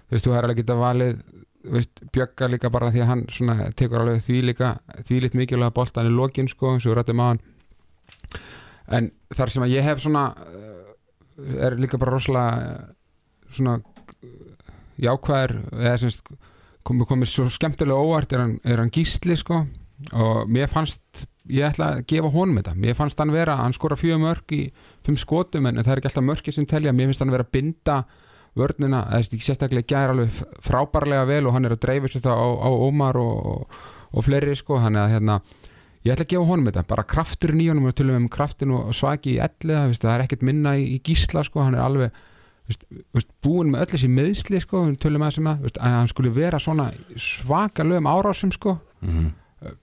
[0.02, 1.22] Þú veist, þú er alveg geta valið
[1.62, 4.72] þú veist, bjögga líka bara því að hann svona, tekur alveg því líka
[5.06, 7.42] því lit mikilvæga boltan í lokin sko, eins og við rættum á hann
[8.98, 12.80] en þar sem að ég hef svona eh, er líka bara rosalega eh,
[13.54, 13.78] svona
[15.02, 16.10] jákvæður eða
[16.82, 19.62] komið komið svo skemmtilega óvart er hann, er hann gísli sko
[20.12, 22.74] og mér fannst ég ætla að gefa honum þetta.
[22.78, 24.62] Mér fannst hann vera, hann skora fjögur mörg í
[25.06, 26.94] fimm skotum en það er ekki alltaf mörgir sem telja.
[26.94, 27.96] Mér finnst hann vera að binda
[28.58, 32.48] vörnina eða sérstaklega gæra alveg frábærlega vel og hann er að dreifa sér það á,
[32.62, 33.78] á Ómar og, og,
[34.12, 34.78] og fleiri sko.
[34.82, 35.38] Þannig að hérna
[36.02, 38.76] ég ætla að gefa honum þetta, bara krafturinn í honum og tölum við um kraftin
[38.76, 41.64] og svaki í elliða það er ekkert minna í, í gísla sko.
[41.66, 42.22] Hann er alveg
[42.70, 42.86] veist,
[43.16, 46.34] veist, búin með öll þessi meðsli sko, tölum að sem að veist, að hann skulle
[46.36, 48.78] vera svona svakalögum árásum sko.
[49.02, 49.32] Mm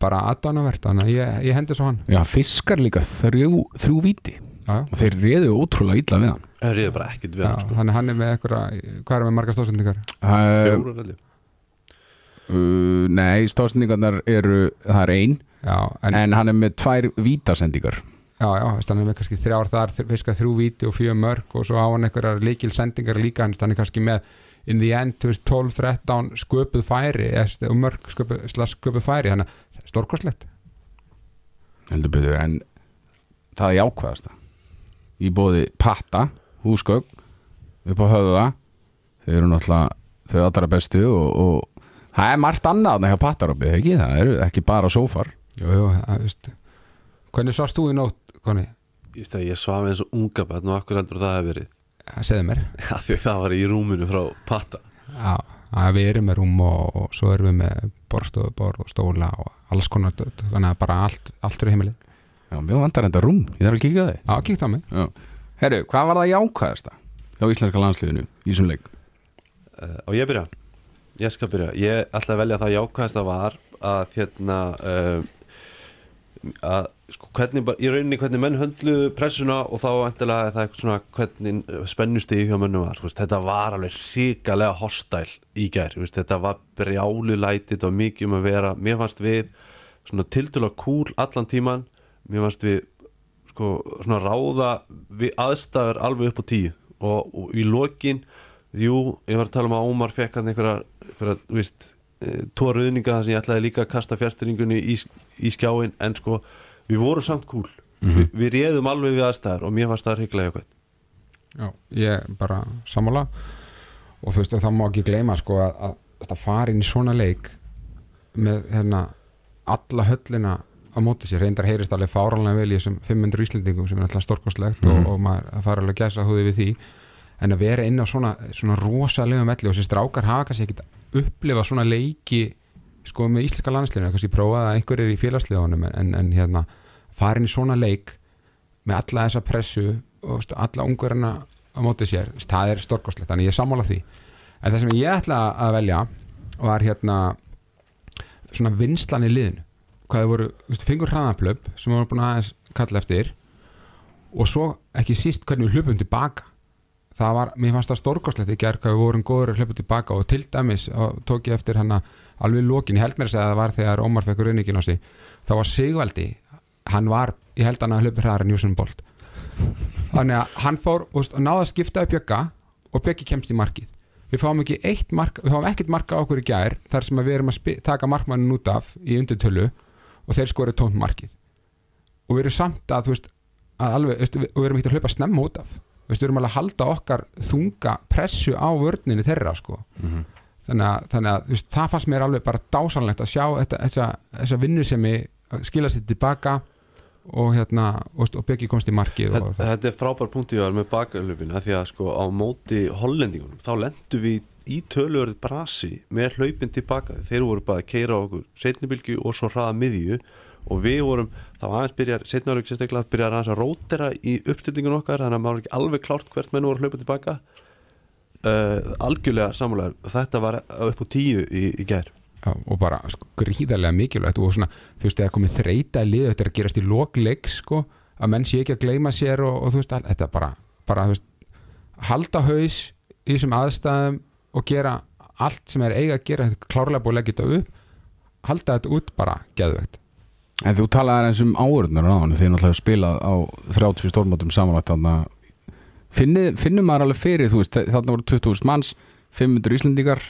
[0.02, 4.36] bara aðdánavert, þannig að ég, ég hendi svo hann Já, fiskar líka þrjú, þrjú víti
[4.36, 7.64] já, og þeir réðu ótrúlega illa við hann það er bara ekkert við já, hann
[7.66, 7.78] sko.
[7.80, 8.78] þannig hann er með eitthvað
[9.08, 10.00] hvað er með marga stóðsendingar?
[10.20, 10.38] uh,
[10.70, 11.20] Fjórar, ég.
[12.50, 15.78] uh, Nei, stóðsendingarnar eru það er ein, Já,
[16.08, 17.98] en, en hann er með tvær vítasendingar
[18.40, 21.66] já, já, er með kannski þrjár þar, þr- fiska þrjú víti og fjö mörg og
[21.68, 24.22] svo á hann eitthvað líkil sendingar líka hans, hann er kannski með
[24.70, 29.54] in the end, þú veist, 12-13 sköpuð færi, eða, mörg sköpuð, sköpuð færi, þannig að
[29.90, 30.46] stórkostlegt.
[31.90, 32.60] Heldur betur en
[33.58, 34.36] það er jákvæðasta.
[35.20, 36.28] Í bóði patta,
[36.64, 37.08] húsgögg
[37.90, 38.46] upp á höfða
[39.26, 39.90] þau eru náttúrulega
[40.30, 41.86] þau allra bestu og, og
[42.16, 43.98] það er margt annað hjá pattarópið, ekki?
[44.00, 45.34] Það eru ekki bara sófar.
[45.60, 46.52] Jú, jú, það, veist.
[47.36, 48.66] Hvernig svast þú í nótt, Konni?
[49.18, 51.72] Ég, ég svaf eins og unga bætt og akkur heldur það hefur verið?
[52.10, 52.62] Það segði mér
[53.06, 54.82] því að það var í rúminu frá patta.
[55.10, 55.34] Já,
[55.72, 59.52] að við erum með rúm og, og svo erum við með borstofuborð og stóla og
[59.70, 61.98] alls konar þannig að bara allt, allt er heimilið
[62.50, 64.22] Já, mér vantar enda rúm, ég þarf að kíkja á þig.
[64.26, 64.82] Já, kíkt á mig.
[64.90, 65.04] Já.
[65.62, 66.94] Herru, hvað var það jákvæðasta
[67.40, 68.88] hjá íslenska landsliðinu í þessum leik?
[69.78, 70.48] uh, Og ég byrja?
[71.22, 71.68] Ég skal byrja.
[71.78, 75.28] Ég ætla að velja það jákvæðasta var að hérna uh,
[76.64, 81.00] að sko hvernig í rauninni hvernig menn höndluðu pressuna og þá endilega það eitthvað svona
[81.18, 85.26] hvernig spennustigi hjá mönnum var, veist, þetta var alveg ríkalega hostæl
[85.60, 89.24] í gær, veist, þetta var brjálu læti, þetta var mikið um að vera, mér fannst
[89.24, 89.52] við
[90.08, 91.86] svona tildulega kúl allan tíman,
[92.30, 92.82] mér fannst við
[93.52, 93.76] sko
[94.06, 94.74] svona ráða
[95.20, 98.24] við aðstæður alveg upp á tíu og, og í lokin,
[98.72, 101.64] jú, ég var að tala um að Ómar fekk hann einhverja, einhverja, þú
[102.20, 104.96] veist tvo rauðninga þar sem ég ætlaði líka að kasta fjärstyringunni í,
[105.40, 106.40] í skjáin en sko
[106.90, 107.68] við vorum samt kúl.
[108.02, 110.76] Vi, við réðum alveg við aðstæðar og mér fannst það hrygglega eitthvað
[111.60, 113.26] Já, ég bara sammála.
[114.22, 115.96] Og þú veist, það má ekki gleyma sko að, að,
[116.30, 117.50] að fara inn í svona leik
[118.40, 119.02] með hérna
[119.66, 120.54] alla höllina
[120.96, 121.42] á móti sér.
[121.44, 125.06] Reyndar heyrist alveg fáranlega vel í þessum 500 íslendingum sem er alltaf stórkostlegt Mhm.
[125.06, 126.70] og, og maður fara alveg að gæsa húði við því.
[127.42, 130.82] En að vera inn á svona, svona rosalegum velli og þessi strákar hafa kannski ekkit
[131.16, 132.43] upplifa svona leiki
[133.07, 136.66] sko með íslenska landsliðinu, kannski prófaði að einhver er í félagsliðunum en, en, hérna
[137.18, 138.14] fara inn í svona leik
[138.88, 139.86] með alla þessa pressu
[140.22, 143.99] og alla ungverðina á móti sér, það er storkoslegt þannig ég sammála því.
[144.60, 145.99] En það sem ég ætla að velja
[146.60, 147.18] var hérna
[148.51, 149.64] svona vinslan í liðinu.
[150.10, 153.34] Hvað þau voru, veist, fengur hraðaplöp sem við vorum búin að aðeins kalla eftir
[154.34, 154.66] og svo
[154.97, 156.49] ekki síst hvernig við hlupum tilbaka
[157.20, 160.16] það var, mér fannst það stórkoslegt í gerð hvað við vorum góður að hlaupa tilbaka
[160.16, 162.02] og til dæmis og tók ég eftir hana
[162.40, 164.84] alveg í lokin, ég held mér að að það var þegar Ómar fekkur unningin á
[164.86, 165.00] sig,
[165.44, 166.28] þá var Sigvaldi
[166.90, 169.04] hann var, ég held hann að hlaupa hraðar en Jússon Bolt.
[170.14, 172.40] Þannig að hann fór og náði að skipta upp Bjögga
[172.96, 173.90] og Bjöggi kemst í markið.
[174.30, 177.20] Við fáum ekki eitt mark, við fáum ekkert marka á okkur í gær þar sem
[177.20, 180.98] að við erum að spi- taka markmannin út af í undirtölu og þeir skorið tónt
[180.98, 181.30] markið.
[182.30, 183.10] Og við erum samt að
[186.10, 189.80] við, erum alveg að halda okkar þunga pressu á vörninni þeirra sko.
[190.68, 194.60] þannig að, þannig að veist, það fannst mér alveg bara dásanlegt að sjá þetta, þessa,
[194.66, 196.60] vinnu sem ég skila sér tilbaka
[197.30, 200.74] og hérna og, og Byggi komst í markið Þetta, þetta er frábær punkt í var
[200.74, 204.39] með bakalöfin að því að sko á móti hollendingunum þá lendum við
[204.70, 207.18] í töluverði brasi með hlaupin tilbaka.
[207.26, 210.20] Þeir voru bara að keira okkur setnibilgju og svo hraða miðju
[210.68, 211.30] og við vorum,
[211.62, 215.62] þá aðeins byrjar setnarögg sérstaklega að aðeins að rótera í uppstillingun okkar þannig að maður
[215.64, 217.36] ekki alveg klárt hvert menn voru að hlaupa tilbaka
[218.45, 222.10] uh, algjörlega samúlega þetta var upp á tíu í, í gær.
[222.39, 224.70] Já, og bara sko, gríðarlega mikilvægt og svona,
[225.01, 227.82] þú veist, eða komið þreita lið þetta er að gerast í lokleik sko,
[228.20, 230.49] að menn sé ekki að gleyma sér og, og þú veist, all- þetta er bara,
[230.88, 231.26] bara veist,
[232.07, 232.78] halda haus
[233.28, 234.22] í þessum aðstæðum
[234.55, 234.93] og gera
[235.39, 237.76] allt sem er eiga að gera, er klárlega búið að leggja þetta upp
[238.49, 239.99] halda þetta út bara geðvegt
[240.68, 243.34] En þú talaði eins um áurnar á hann þegar náttúrulega spilað á
[243.78, 245.74] 30 stórmótum samanlagt þannig að
[246.20, 248.93] finnið, finnum maður alveg fyrir þú veist, þarna voru 20.000 manns
[249.39, 250.24] 500 Íslendingar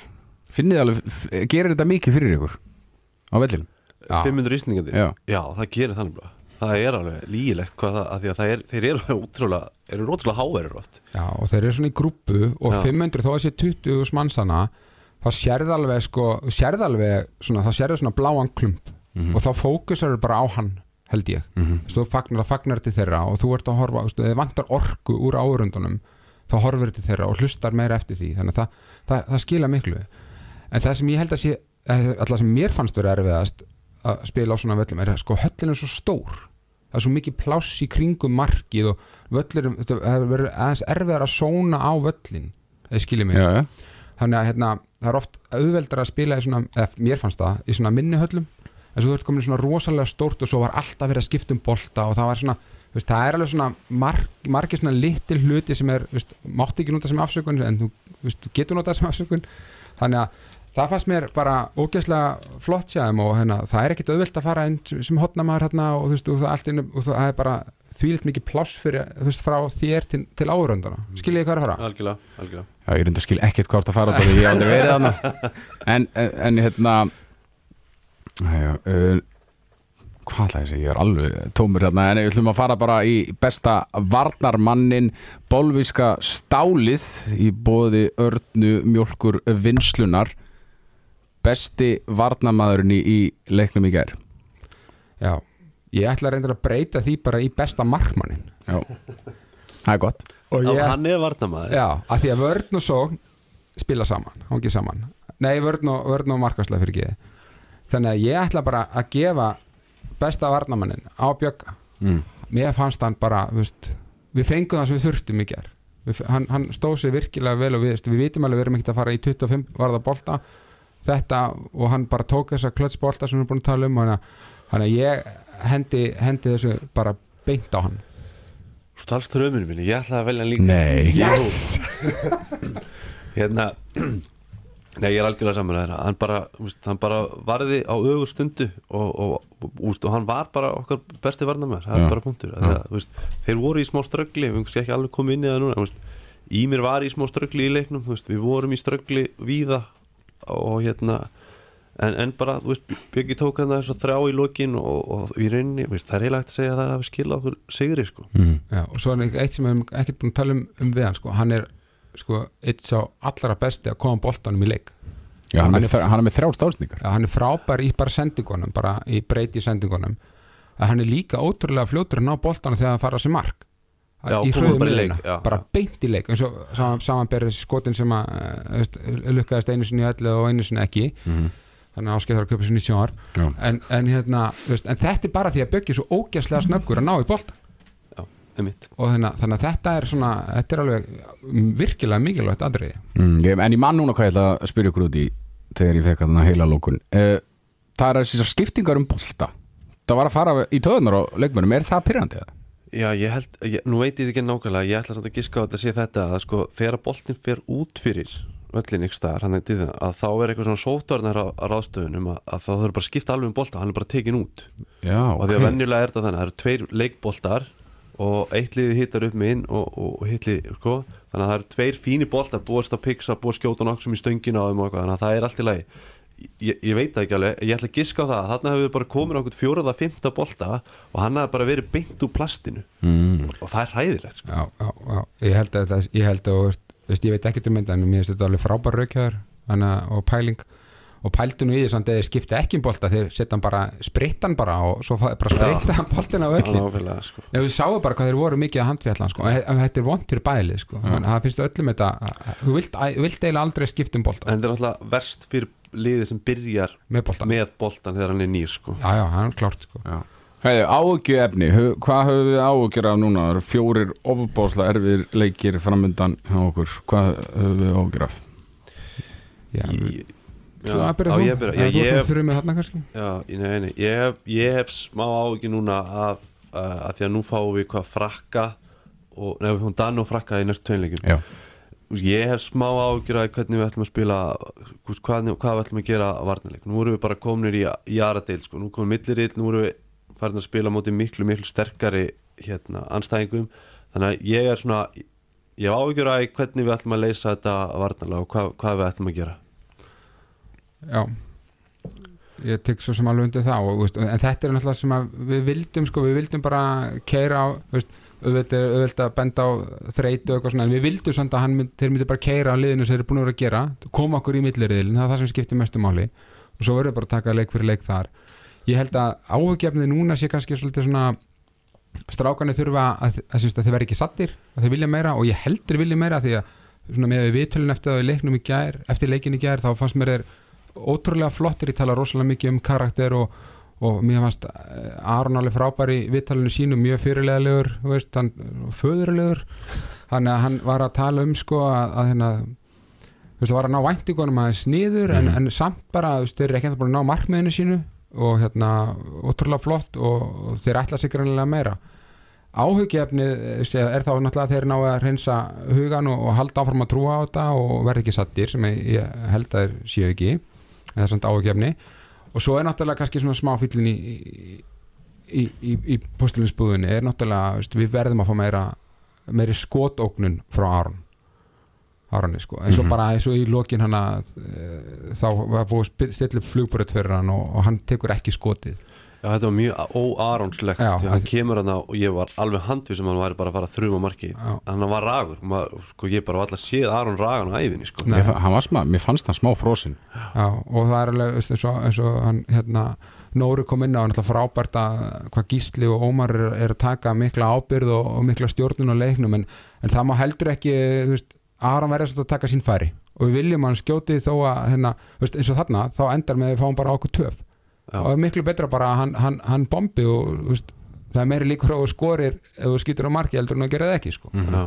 [0.54, 2.58] finnið alveg, f- gerir þetta mikið fyrir ykkur
[3.32, 3.70] á vellinum?
[4.10, 4.20] Já.
[4.26, 5.08] 500 íslendingandi Já.
[5.30, 8.54] já, það gerir þannig bara það er alveg lígilegt hvað það, að því að það
[8.54, 12.40] er, þeir eru ótrúlega, eru ótrúlega háverður oft Já, og þeir eru svona í grúpu
[12.60, 12.80] og Já.
[12.86, 14.62] 500 þó að sé 20 mannsana
[15.24, 18.92] þá sérð alveg sko, sérð alveg svona, þá sérðu svona bláan klump
[19.36, 20.72] og þá fókusar bara á hann
[21.10, 21.66] held ég, mm.
[21.66, 21.80] -hmm.
[21.90, 25.36] þú fagnar það fagnar til þeirra og þú ert að horfa, þið vantar orku úr
[25.36, 26.00] áurundunum,
[26.50, 28.68] þá horfur til þeirra og hlustar meira eftir því, þannig að það,
[29.08, 30.04] það, það skila miklu,
[30.72, 31.58] en það sem ég held að sé,
[31.90, 33.64] eh, alltaf sem mér fannst vera erfiðast
[34.04, 36.50] að spila á svona völlum er að sko höllin er svo stór
[36.90, 39.02] það er svo mikið pláss í kringum markið og
[39.34, 42.52] völlir, þetta hefur verið aðeins erfiðar að sóna á völlin
[42.90, 43.66] eða skiljið mig, Já, já.
[44.22, 47.60] þannig að hérna, það er oft auðveldar að spila í svona, eða mér fannst það
[47.66, 48.48] í svona minni höllum,
[49.00, 51.28] en svo þú ert komin í svona rosalega stórt og svo var alltaf verið að
[51.30, 52.58] skipta um bolta og það var svona,
[52.96, 53.72] veist, það er alveg svona
[54.06, 54.30] marg,
[54.60, 57.92] margir svona litil hluti sem er, veist, mátti ekki nota sem afsökun en þú,
[58.28, 59.44] veist, þú getur notað sem afsökun.
[60.00, 60.48] Þannig að
[60.80, 64.66] það fannst mér bara ógeðslega flott sjáðum og hérna, það er ekkit auðvelt að fara
[64.70, 67.56] inn sem- hotnamaður hérna og þú veist, og það, allt inn, og það er bara
[68.00, 71.66] þvílitt mikið pláss fyrir, þú veist, frá þér til, til áhörundana, skiljið hvað er að
[71.66, 71.78] fara?
[71.90, 72.68] algjörlega, algjörlega.
[72.86, 74.14] Já, ég reynda að skil ekkert hvort að fara
[75.96, 76.94] en, en, en hérna
[78.40, 79.20] já, uh,
[80.30, 82.78] hvað ætla ég að segja, ég er alveg tómur hérna, en við ætlum að fara
[82.80, 83.76] bara í besta
[84.14, 85.12] varnarmannin
[85.52, 90.32] bolvíska stálið í bóði örnu mjólkur vinslunar
[91.46, 94.14] besti varnarmaðurinn í, í leiknum í gær.
[95.20, 95.40] Já,
[95.96, 98.78] ég ætla reyndar að breyta því bara í besta markmannin Já,
[99.82, 100.28] það er gott.
[100.54, 103.20] Og ég, hann er varnamaður já, að því að vörn og sókn
[103.80, 105.08] spila saman, hangi saman.
[105.40, 107.29] Nei, vörn og, vörn og markaslega fyrir geði
[107.90, 109.50] þannig að ég ætla bara að gefa
[110.20, 112.22] besta varnamannin á Bjögga mm.
[112.56, 113.92] mér fannst hann bara, þú veist
[114.36, 115.70] við fengum það sem við þurftum í ger
[116.08, 118.94] við, hann, hann stóð sér virkilega vel og við, við vitum alveg við erum ekkert
[118.94, 120.40] að fara í 25 varða bolta.
[121.08, 124.16] Þetta og hann bara tók þessa klötsbolta sem við erum búin að tala um þannig
[124.18, 125.14] að- þannig að ég
[125.72, 127.16] hendi, hendi þessu bara
[127.48, 128.00] beint á hann.
[129.00, 130.64] Svo talst dröminu minni, ég ætlaði að velja hann líka.
[130.68, 131.80] Nei, yes.
[133.38, 133.72] Hérna
[135.00, 136.40] Nei, ég er algjörlega saman að þeirra hann bara,
[136.86, 141.48] hann bara varði á ögur stundu og, og, og, og, hann var bara okkar besti
[141.48, 144.82] varnamæður það er bara punktur að það, veist, þeir voru í smá ströggli við kannski
[144.84, 146.06] ekki alveg komið inn í það núna veist,
[146.60, 149.84] Ímir var í smá ströggli í leiknum veist, við vorum í ströggli víða
[150.50, 151.22] og hérna
[152.00, 155.40] en, en bara, þú veist, Björgi tók hann þess að þrjá í lokin og, og
[155.40, 158.28] í rauninni það er eiginlega hægt að segja að það hafi skilað okkur sigri sko.
[158.34, 158.56] mm.
[158.72, 161.08] Já, og svo er eitt sem við hefum ekkert búin að tala um, um við
[161.08, 161.36] hann sko.
[161.36, 161.68] hann er
[162.18, 164.92] sko, eitt sá allra besti að koma boltanum í leik.
[165.50, 168.12] Já, hann, Hann er, hann er með þrjár stálsningar Já, hann er frábær í bara
[168.14, 170.14] sendingunum bara í breyti sendingunum.
[170.78, 173.66] Að hann er líka ótrúlega fljótur að ná boltanum þegar hann fara sig mark.
[174.20, 178.34] Já, í hröðum leik, bara beint í leik eins og saman, samanberið skotin sem að
[178.76, 181.06] eh, lukkaðist einu sinni í öllu og einu sinni ekki.
[181.24, 181.48] Mm.
[181.96, 183.14] þannig að áskeitt þarf að köpa sér 90 ár
[183.66, 187.08] en, en, hérna, veist, en þetta er bara því að byggja svo ógæslega snöggur að
[187.08, 187.32] ná í og
[188.60, 193.76] þannig, þannig að þetta er svona þetta er alveg mm, virkilega mikilvægt aðriði mm, En
[193.76, 195.26] ég man núna hvað ég ætla að spyrja ykkur út í
[195.78, 197.38] þegar ég fekk að heila lókun uh,
[198.00, 199.50] Það er þessar skiptingar um bolta.
[200.08, 202.46] Það var að fara í töðunar á leikmönum Er það pyrrandi?
[202.90, 205.62] Já, ég held, ég, nú veit ég þetta ekki nákvæmlega ég ætla samt að giska
[205.62, 208.32] á þetta að sé þetta að sko, þegar boltin fer út fyrir
[208.80, 211.66] öllin ykkur staðar, hann er til það að þá er eitthvað svona sótvarnar á, á
[211.70, 214.40] ráðstöðunum að, að þá þurfa bara að skipta alveg um bolta, hann er bara tekin
[214.40, 214.64] út.
[215.06, 217.68] Já, og því að venjulega er þetta þannig, það eru tveir leikboltar
[218.20, 220.96] og eitt liði hittar upp með inn og, og, og hitt liði, sko.
[221.32, 224.20] Þannig að það eru tveir fínir boltar, búast að piksa búast að skjóta nokkrum í
[224.20, 225.04] stöngina á þeim og eitthvað.
[225.06, 225.86] Þannig að það er allt í lagi.
[226.40, 228.50] Ég, ég veit það ekki alveg, ég ætla að giska á það.
[228.52, 232.24] Þarna hefur við bara komin okkur fjóraða, fymta bolta og hann hefur bara verið beint
[232.24, 232.84] úr plastinu.
[233.04, 234.52] Mm, og það er hæðilegt sko.
[234.52, 236.70] já, já, já, ég held að þetta ég held að,
[237.12, 239.40] veist, ég veit ekkert um þetta en mér finnst þetta alveg frábær raukjaður
[240.16, 240.64] og pæling
[241.24, 243.64] og pældu nú í því samt að þið skipta ekki um bolta þeir setja hann
[243.64, 247.44] bara, spritta hann bara og svo bara spritta hann boltin á Já, öllin sko.
[247.52, 249.44] ef við sáum bara hvað þeir voru mikið að handfjallan sko.
[249.50, 251.02] en en þetta er vond fyrir bælið sko.
[251.04, 252.10] en það finnst öllum þetta
[252.64, 256.28] þú vilt, vilt eiginlega aldrei skipta um bolta en þetta er náttúrulega verst fyrir liðið
[256.30, 258.96] sem byrjar með bolta með boltan þegar hann er nýr sko.
[259.02, 260.02] já, já, hann er klárt sko.
[260.06, 260.20] já
[260.60, 261.68] Heiði, áhugju efni,
[262.04, 263.44] hvað höfum við áhugjur af núna?
[263.46, 268.36] Það eru fjórir ofubásla erfir leikir framöndan hjá okkur Hvað höfum við áhugjur af?
[269.72, 269.86] já,
[270.80, 272.56] Þú Já, að byrja á þú, ég að Já, þú ég ert hef- fyrir mig
[272.60, 273.00] þarna kannski.
[273.14, 276.38] Já, nei, nei, ég hef, ég hef smá áhugin núna af
[276.72, 278.66] uh, að því að nú fáum við hvað frakka
[279.36, 281.38] og, nei, við fáum Dan og frakka í næstu tveimleikum Já,
[282.24, 284.38] ég hef smá áhugir af hvernig við ætlum að spila
[285.10, 286.86] þú hvað, hvað við ætlum að gera að varnarleik.
[286.88, 287.84] Nú erum við bara kominir í,
[288.16, 288.80] í aðradeil sko.
[288.80, 289.94] nú komum millirill, nú erum við
[290.40, 292.30] farin að spila móti miklu, miklu sterkari
[292.64, 293.68] hérna, anstæðingum
[294.16, 295.02] þannig að ég er svona
[295.80, 299.10] ég hef áhugir af hvernig við ætlum að leysa þetta varnarlega og hvað, hvað við
[299.10, 299.58] ætlum að gera
[301.06, 301.22] já.
[302.68, 305.14] Ég tek svo sem alveg undir það og, veist, en þetta er náttúrulega sem
[305.52, 306.82] við vildum sko, við vildum bara
[307.30, 308.12] keira á veist,
[308.44, 309.70] auðvitað auðvitað að benda á
[310.18, 312.78] þreytu og eitthvað svona, en við vildum samt að mynd, þeir myndi bara keira á
[312.80, 315.32] liðinu sem þeir eru búin að vera að gera koma okkur í milliriðilin, það er
[315.32, 316.28] það sem skiptir mestu máli.
[316.80, 318.30] Og svo verður bara að taka leik fyrir leik þar.
[318.88, 321.26] Ég held að áhugjefnið núna sé kannski svona
[322.32, 325.60] strákanir þurfa að, að, að, þeir verði ekki sattir að þeir vilja meira og ég
[325.64, 326.76] heldur vilja meira því að
[327.20, 330.44] með við viðtölun eftir eftir leikin í gær þá fannst mér þeir
[330.96, 333.56] ótrúlega flottir, ég tala rosalega mikið um karakter og,
[334.06, 338.52] og mér fannst eh, Aron alveg frábær í viðtalinu sínu mjög fyrirlegaðlegur, þú veist, hann
[339.00, 339.64] föðurlegur,
[340.32, 343.90] þannig að hann var að tala um sko að, að hérna þú veist, það var
[343.90, 347.02] að ná væntingunum aðeins niður en, en samt bara, þú veist, þeir eru ekki að
[347.02, 348.00] búin að ná markmiðinu sínu
[348.40, 348.92] og hérna
[349.42, 351.96] ótrúlega flott og, og þeir ætla sig greinlega meira.
[352.70, 355.56] Áhugjefnið eh, er þá náttúrulega þeir ná að reynsa
[355.90, 359.32] hugan og, og halda áfram að trúa á þetta og verða ekki sattir sem ég,
[359.50, 360.52] held að þeir séu ekki
[361.16, 361.94] það er samt áhugjefni
[362.54, 364.16] og svo er náttúrulega kannski svona smá fyllin í
[365.50, 368.84] í, í, í, postulinsbúðinni er náttúrulega, veist, við verðum að fá meira
[369.50, 371.16] meiri skotóknun frá Aron.
[372.30, 373.10] Aroni sko, eins og Mhm.
[373.10, 376.68] bara eins og í lokin hann að e, þá var búið að spi- stilla upp
[376.70, 378.98] flugbröð fyrir hann og, og hann tekur ekki skotið
[379.40, 380.00] Já, þetta var mjög
[381.00, 383.78] því að hann kemur hann og ég var alveg handvið sem hann væri bara að
[383.78, 387.40] fara að þrjuma marki hann var ragur, maður, sko, ég bara var alltaf séð Aron
[387.40, 388.26] ragan á æfinni sko.
[388.28, 388.42] Nei.
[388.84, 392.40] Smá, mér fannst hann smá frosin Já, og það er alveg eins, og, eins og
[392.44, 393.06] hann hérna
[393.58, 395.24] Nóri kom inn á hann frábært að
[395.56, 399.16] hvað Gísli og Ómar er, er að taka mikla ábyrð og, og mikla stjórnun á
[399.18, 399.66] leiknum en,
[400.04, 400.94] en það má heldur ekki
[401.32, 403.10] veist, Aron verður svolítið að taka sín færi
[403.40, 406.60] og við viljum að hann skjóti þó að hérna, veist, eins og þarna, þá endar
[406.60, 407.60] með að við fáum bara okkur töf.
[408.10, 410.94] Og það er miklu betra bara að hann, hann, hann bombi og veist,
[411.34, 413.94] það er meiri líkur á að skorir ef þú skýtur á marki heldur en að
[413.94, 414.54] gera það ekki sko.
[414.56, 414.82] Já.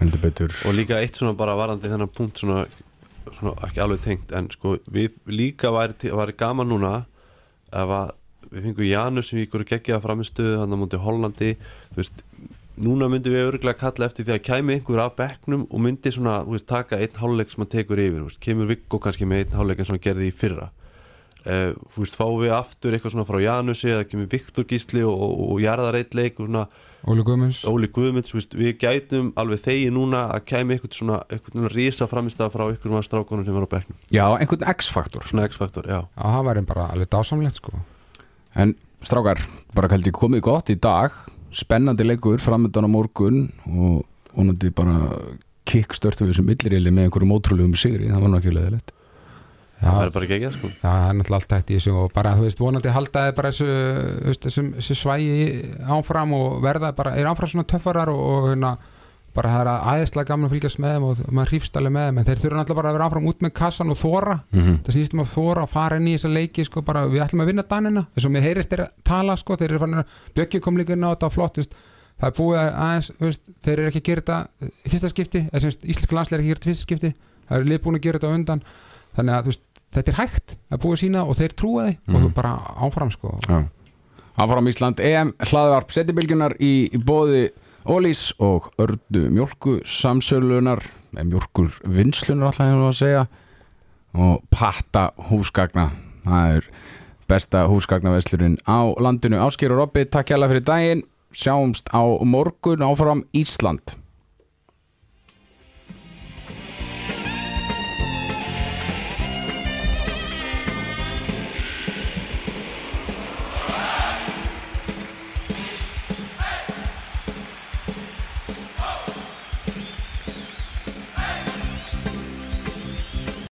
[0.00, 2.66] heldur betur og líka eitt svona bara varandi þennan punkt svona,
[3.38, 6.94] svona ekki alveg tengt en sko við líka væri, væri gaman núna
[7.72, 8.14] ef að
[8.50, 12.22] við fengum Janus sem við ykkur geggjaða framistuðu hann á múti Hollandi þú veist,
[12.76, 16.42] núna myndum við örgulega kalla eftir því að kæmi einhver af bekknum og myndi svona,
[16.46, 19.80] veist, taka einn hálfleik sem hann tekur yfir, veist, kemur Viggo kannski með einn hálfleik
[19.82, 20.68] eins og hann gerði í fyrra
[21.46, 25.42] þú veist, fáum við aftur eitthvað svona frá Janusi eða kemur Viktor Gísli og, og,
[25.52, 26.66] og jarðar eitt leik og svona
[27.06, 27.60] Óli Guðmunds.
[27.70, 31.70] Óli Guðmunds, þú veist, við gætum alveg þegi núna að kæmi eitthvað svona eitthvað svona
[31.70, 35.28] rísa framistað frá ykkur maður strákonum sem var á bekknum, Já, einhvern X-faktor.
[35.30, 36.00] Svona X-faktor, já.
[36.02, 37.78] Já, það væri bara alveg dásamlegt sko.
[38.58, 38.74] En
[39.06, 39.44] strákar,
[39.76, 41.14] bara held ég komið gott í dag.
[41.54, 44.02] Spennandi leikur framöndan á morgun og
[44.34, 44.98] vonandi bara
[45.66, 49.05] kickstörtu við þessum millirili með einhverjum ótrúlegum sigri, það var leðilegt Já,
[49.80, 50.72] það er bara geggjað sko.
[50.80, 53.54] Það er náttúrulega allt hægt í þessu og bara, þú veist, vonandi halda þið bara
[53.54, 55.48] þessu, þessum, þessu svægi
[55.96, 58.76] áfram og verða bara, er áfram svona töffarar og, og hérna,
[59.36, 62.20] bara það er aðeinslega gaman að fylgjast með þeim og maður hrífst alveg með þeim,
[62.20, 64.78] en þeir þurfa náttúrulega bara að vera áfram út með kassan og þóra, mm -hmm.
[64.86, 67.50] það snýstum að þóra að fara inn í þessa leiki, sko, bara, við ætlum að
[67.52, 70.62] vinna danina þess að mér heyrist þeir að tala, sko, þeir eru fann að Bjöggi
[70.64, 71.76] kom líka inn á þetta flott, veist,
[72.16, 76.16] það er búið að aðeins, veist, þeir eru ekki að gera þetta fyrsta skipti, íslenska
[76.16, 77.14] landslega er ekki að gera þetta fyrsta skipti,
[77.48, 78.62] það eru lið búin að gera þetta undan,
[79.16, 82.24] þannig að veist, þetta er hægt að búið sína og þeir trúa því og Mhm.
[82.26, 83.38] þú bara áfram sko.
[83.48, 83.68] Já.
[84.38, 87.50] Áfram Ísland EM hlaðvarp setjabilgjunar í, í bóði
[87.86, 90.82] Ólís og ördu mjölku samsölunar
[91.14, 93.26] mjölkur vinslunar alltaf hefur að segja
[94.14, 95.90] og patta húsgagna.
[96.24, 96.64] Það er
[97.28, 99.38] besta húsgagnaveslurinn á landinu.
[99.38, 101.02] Ásker og Robby, takk hjá fyrir daginn.
[101.32, 103.96] Sjáumst á morgun áfram Ísland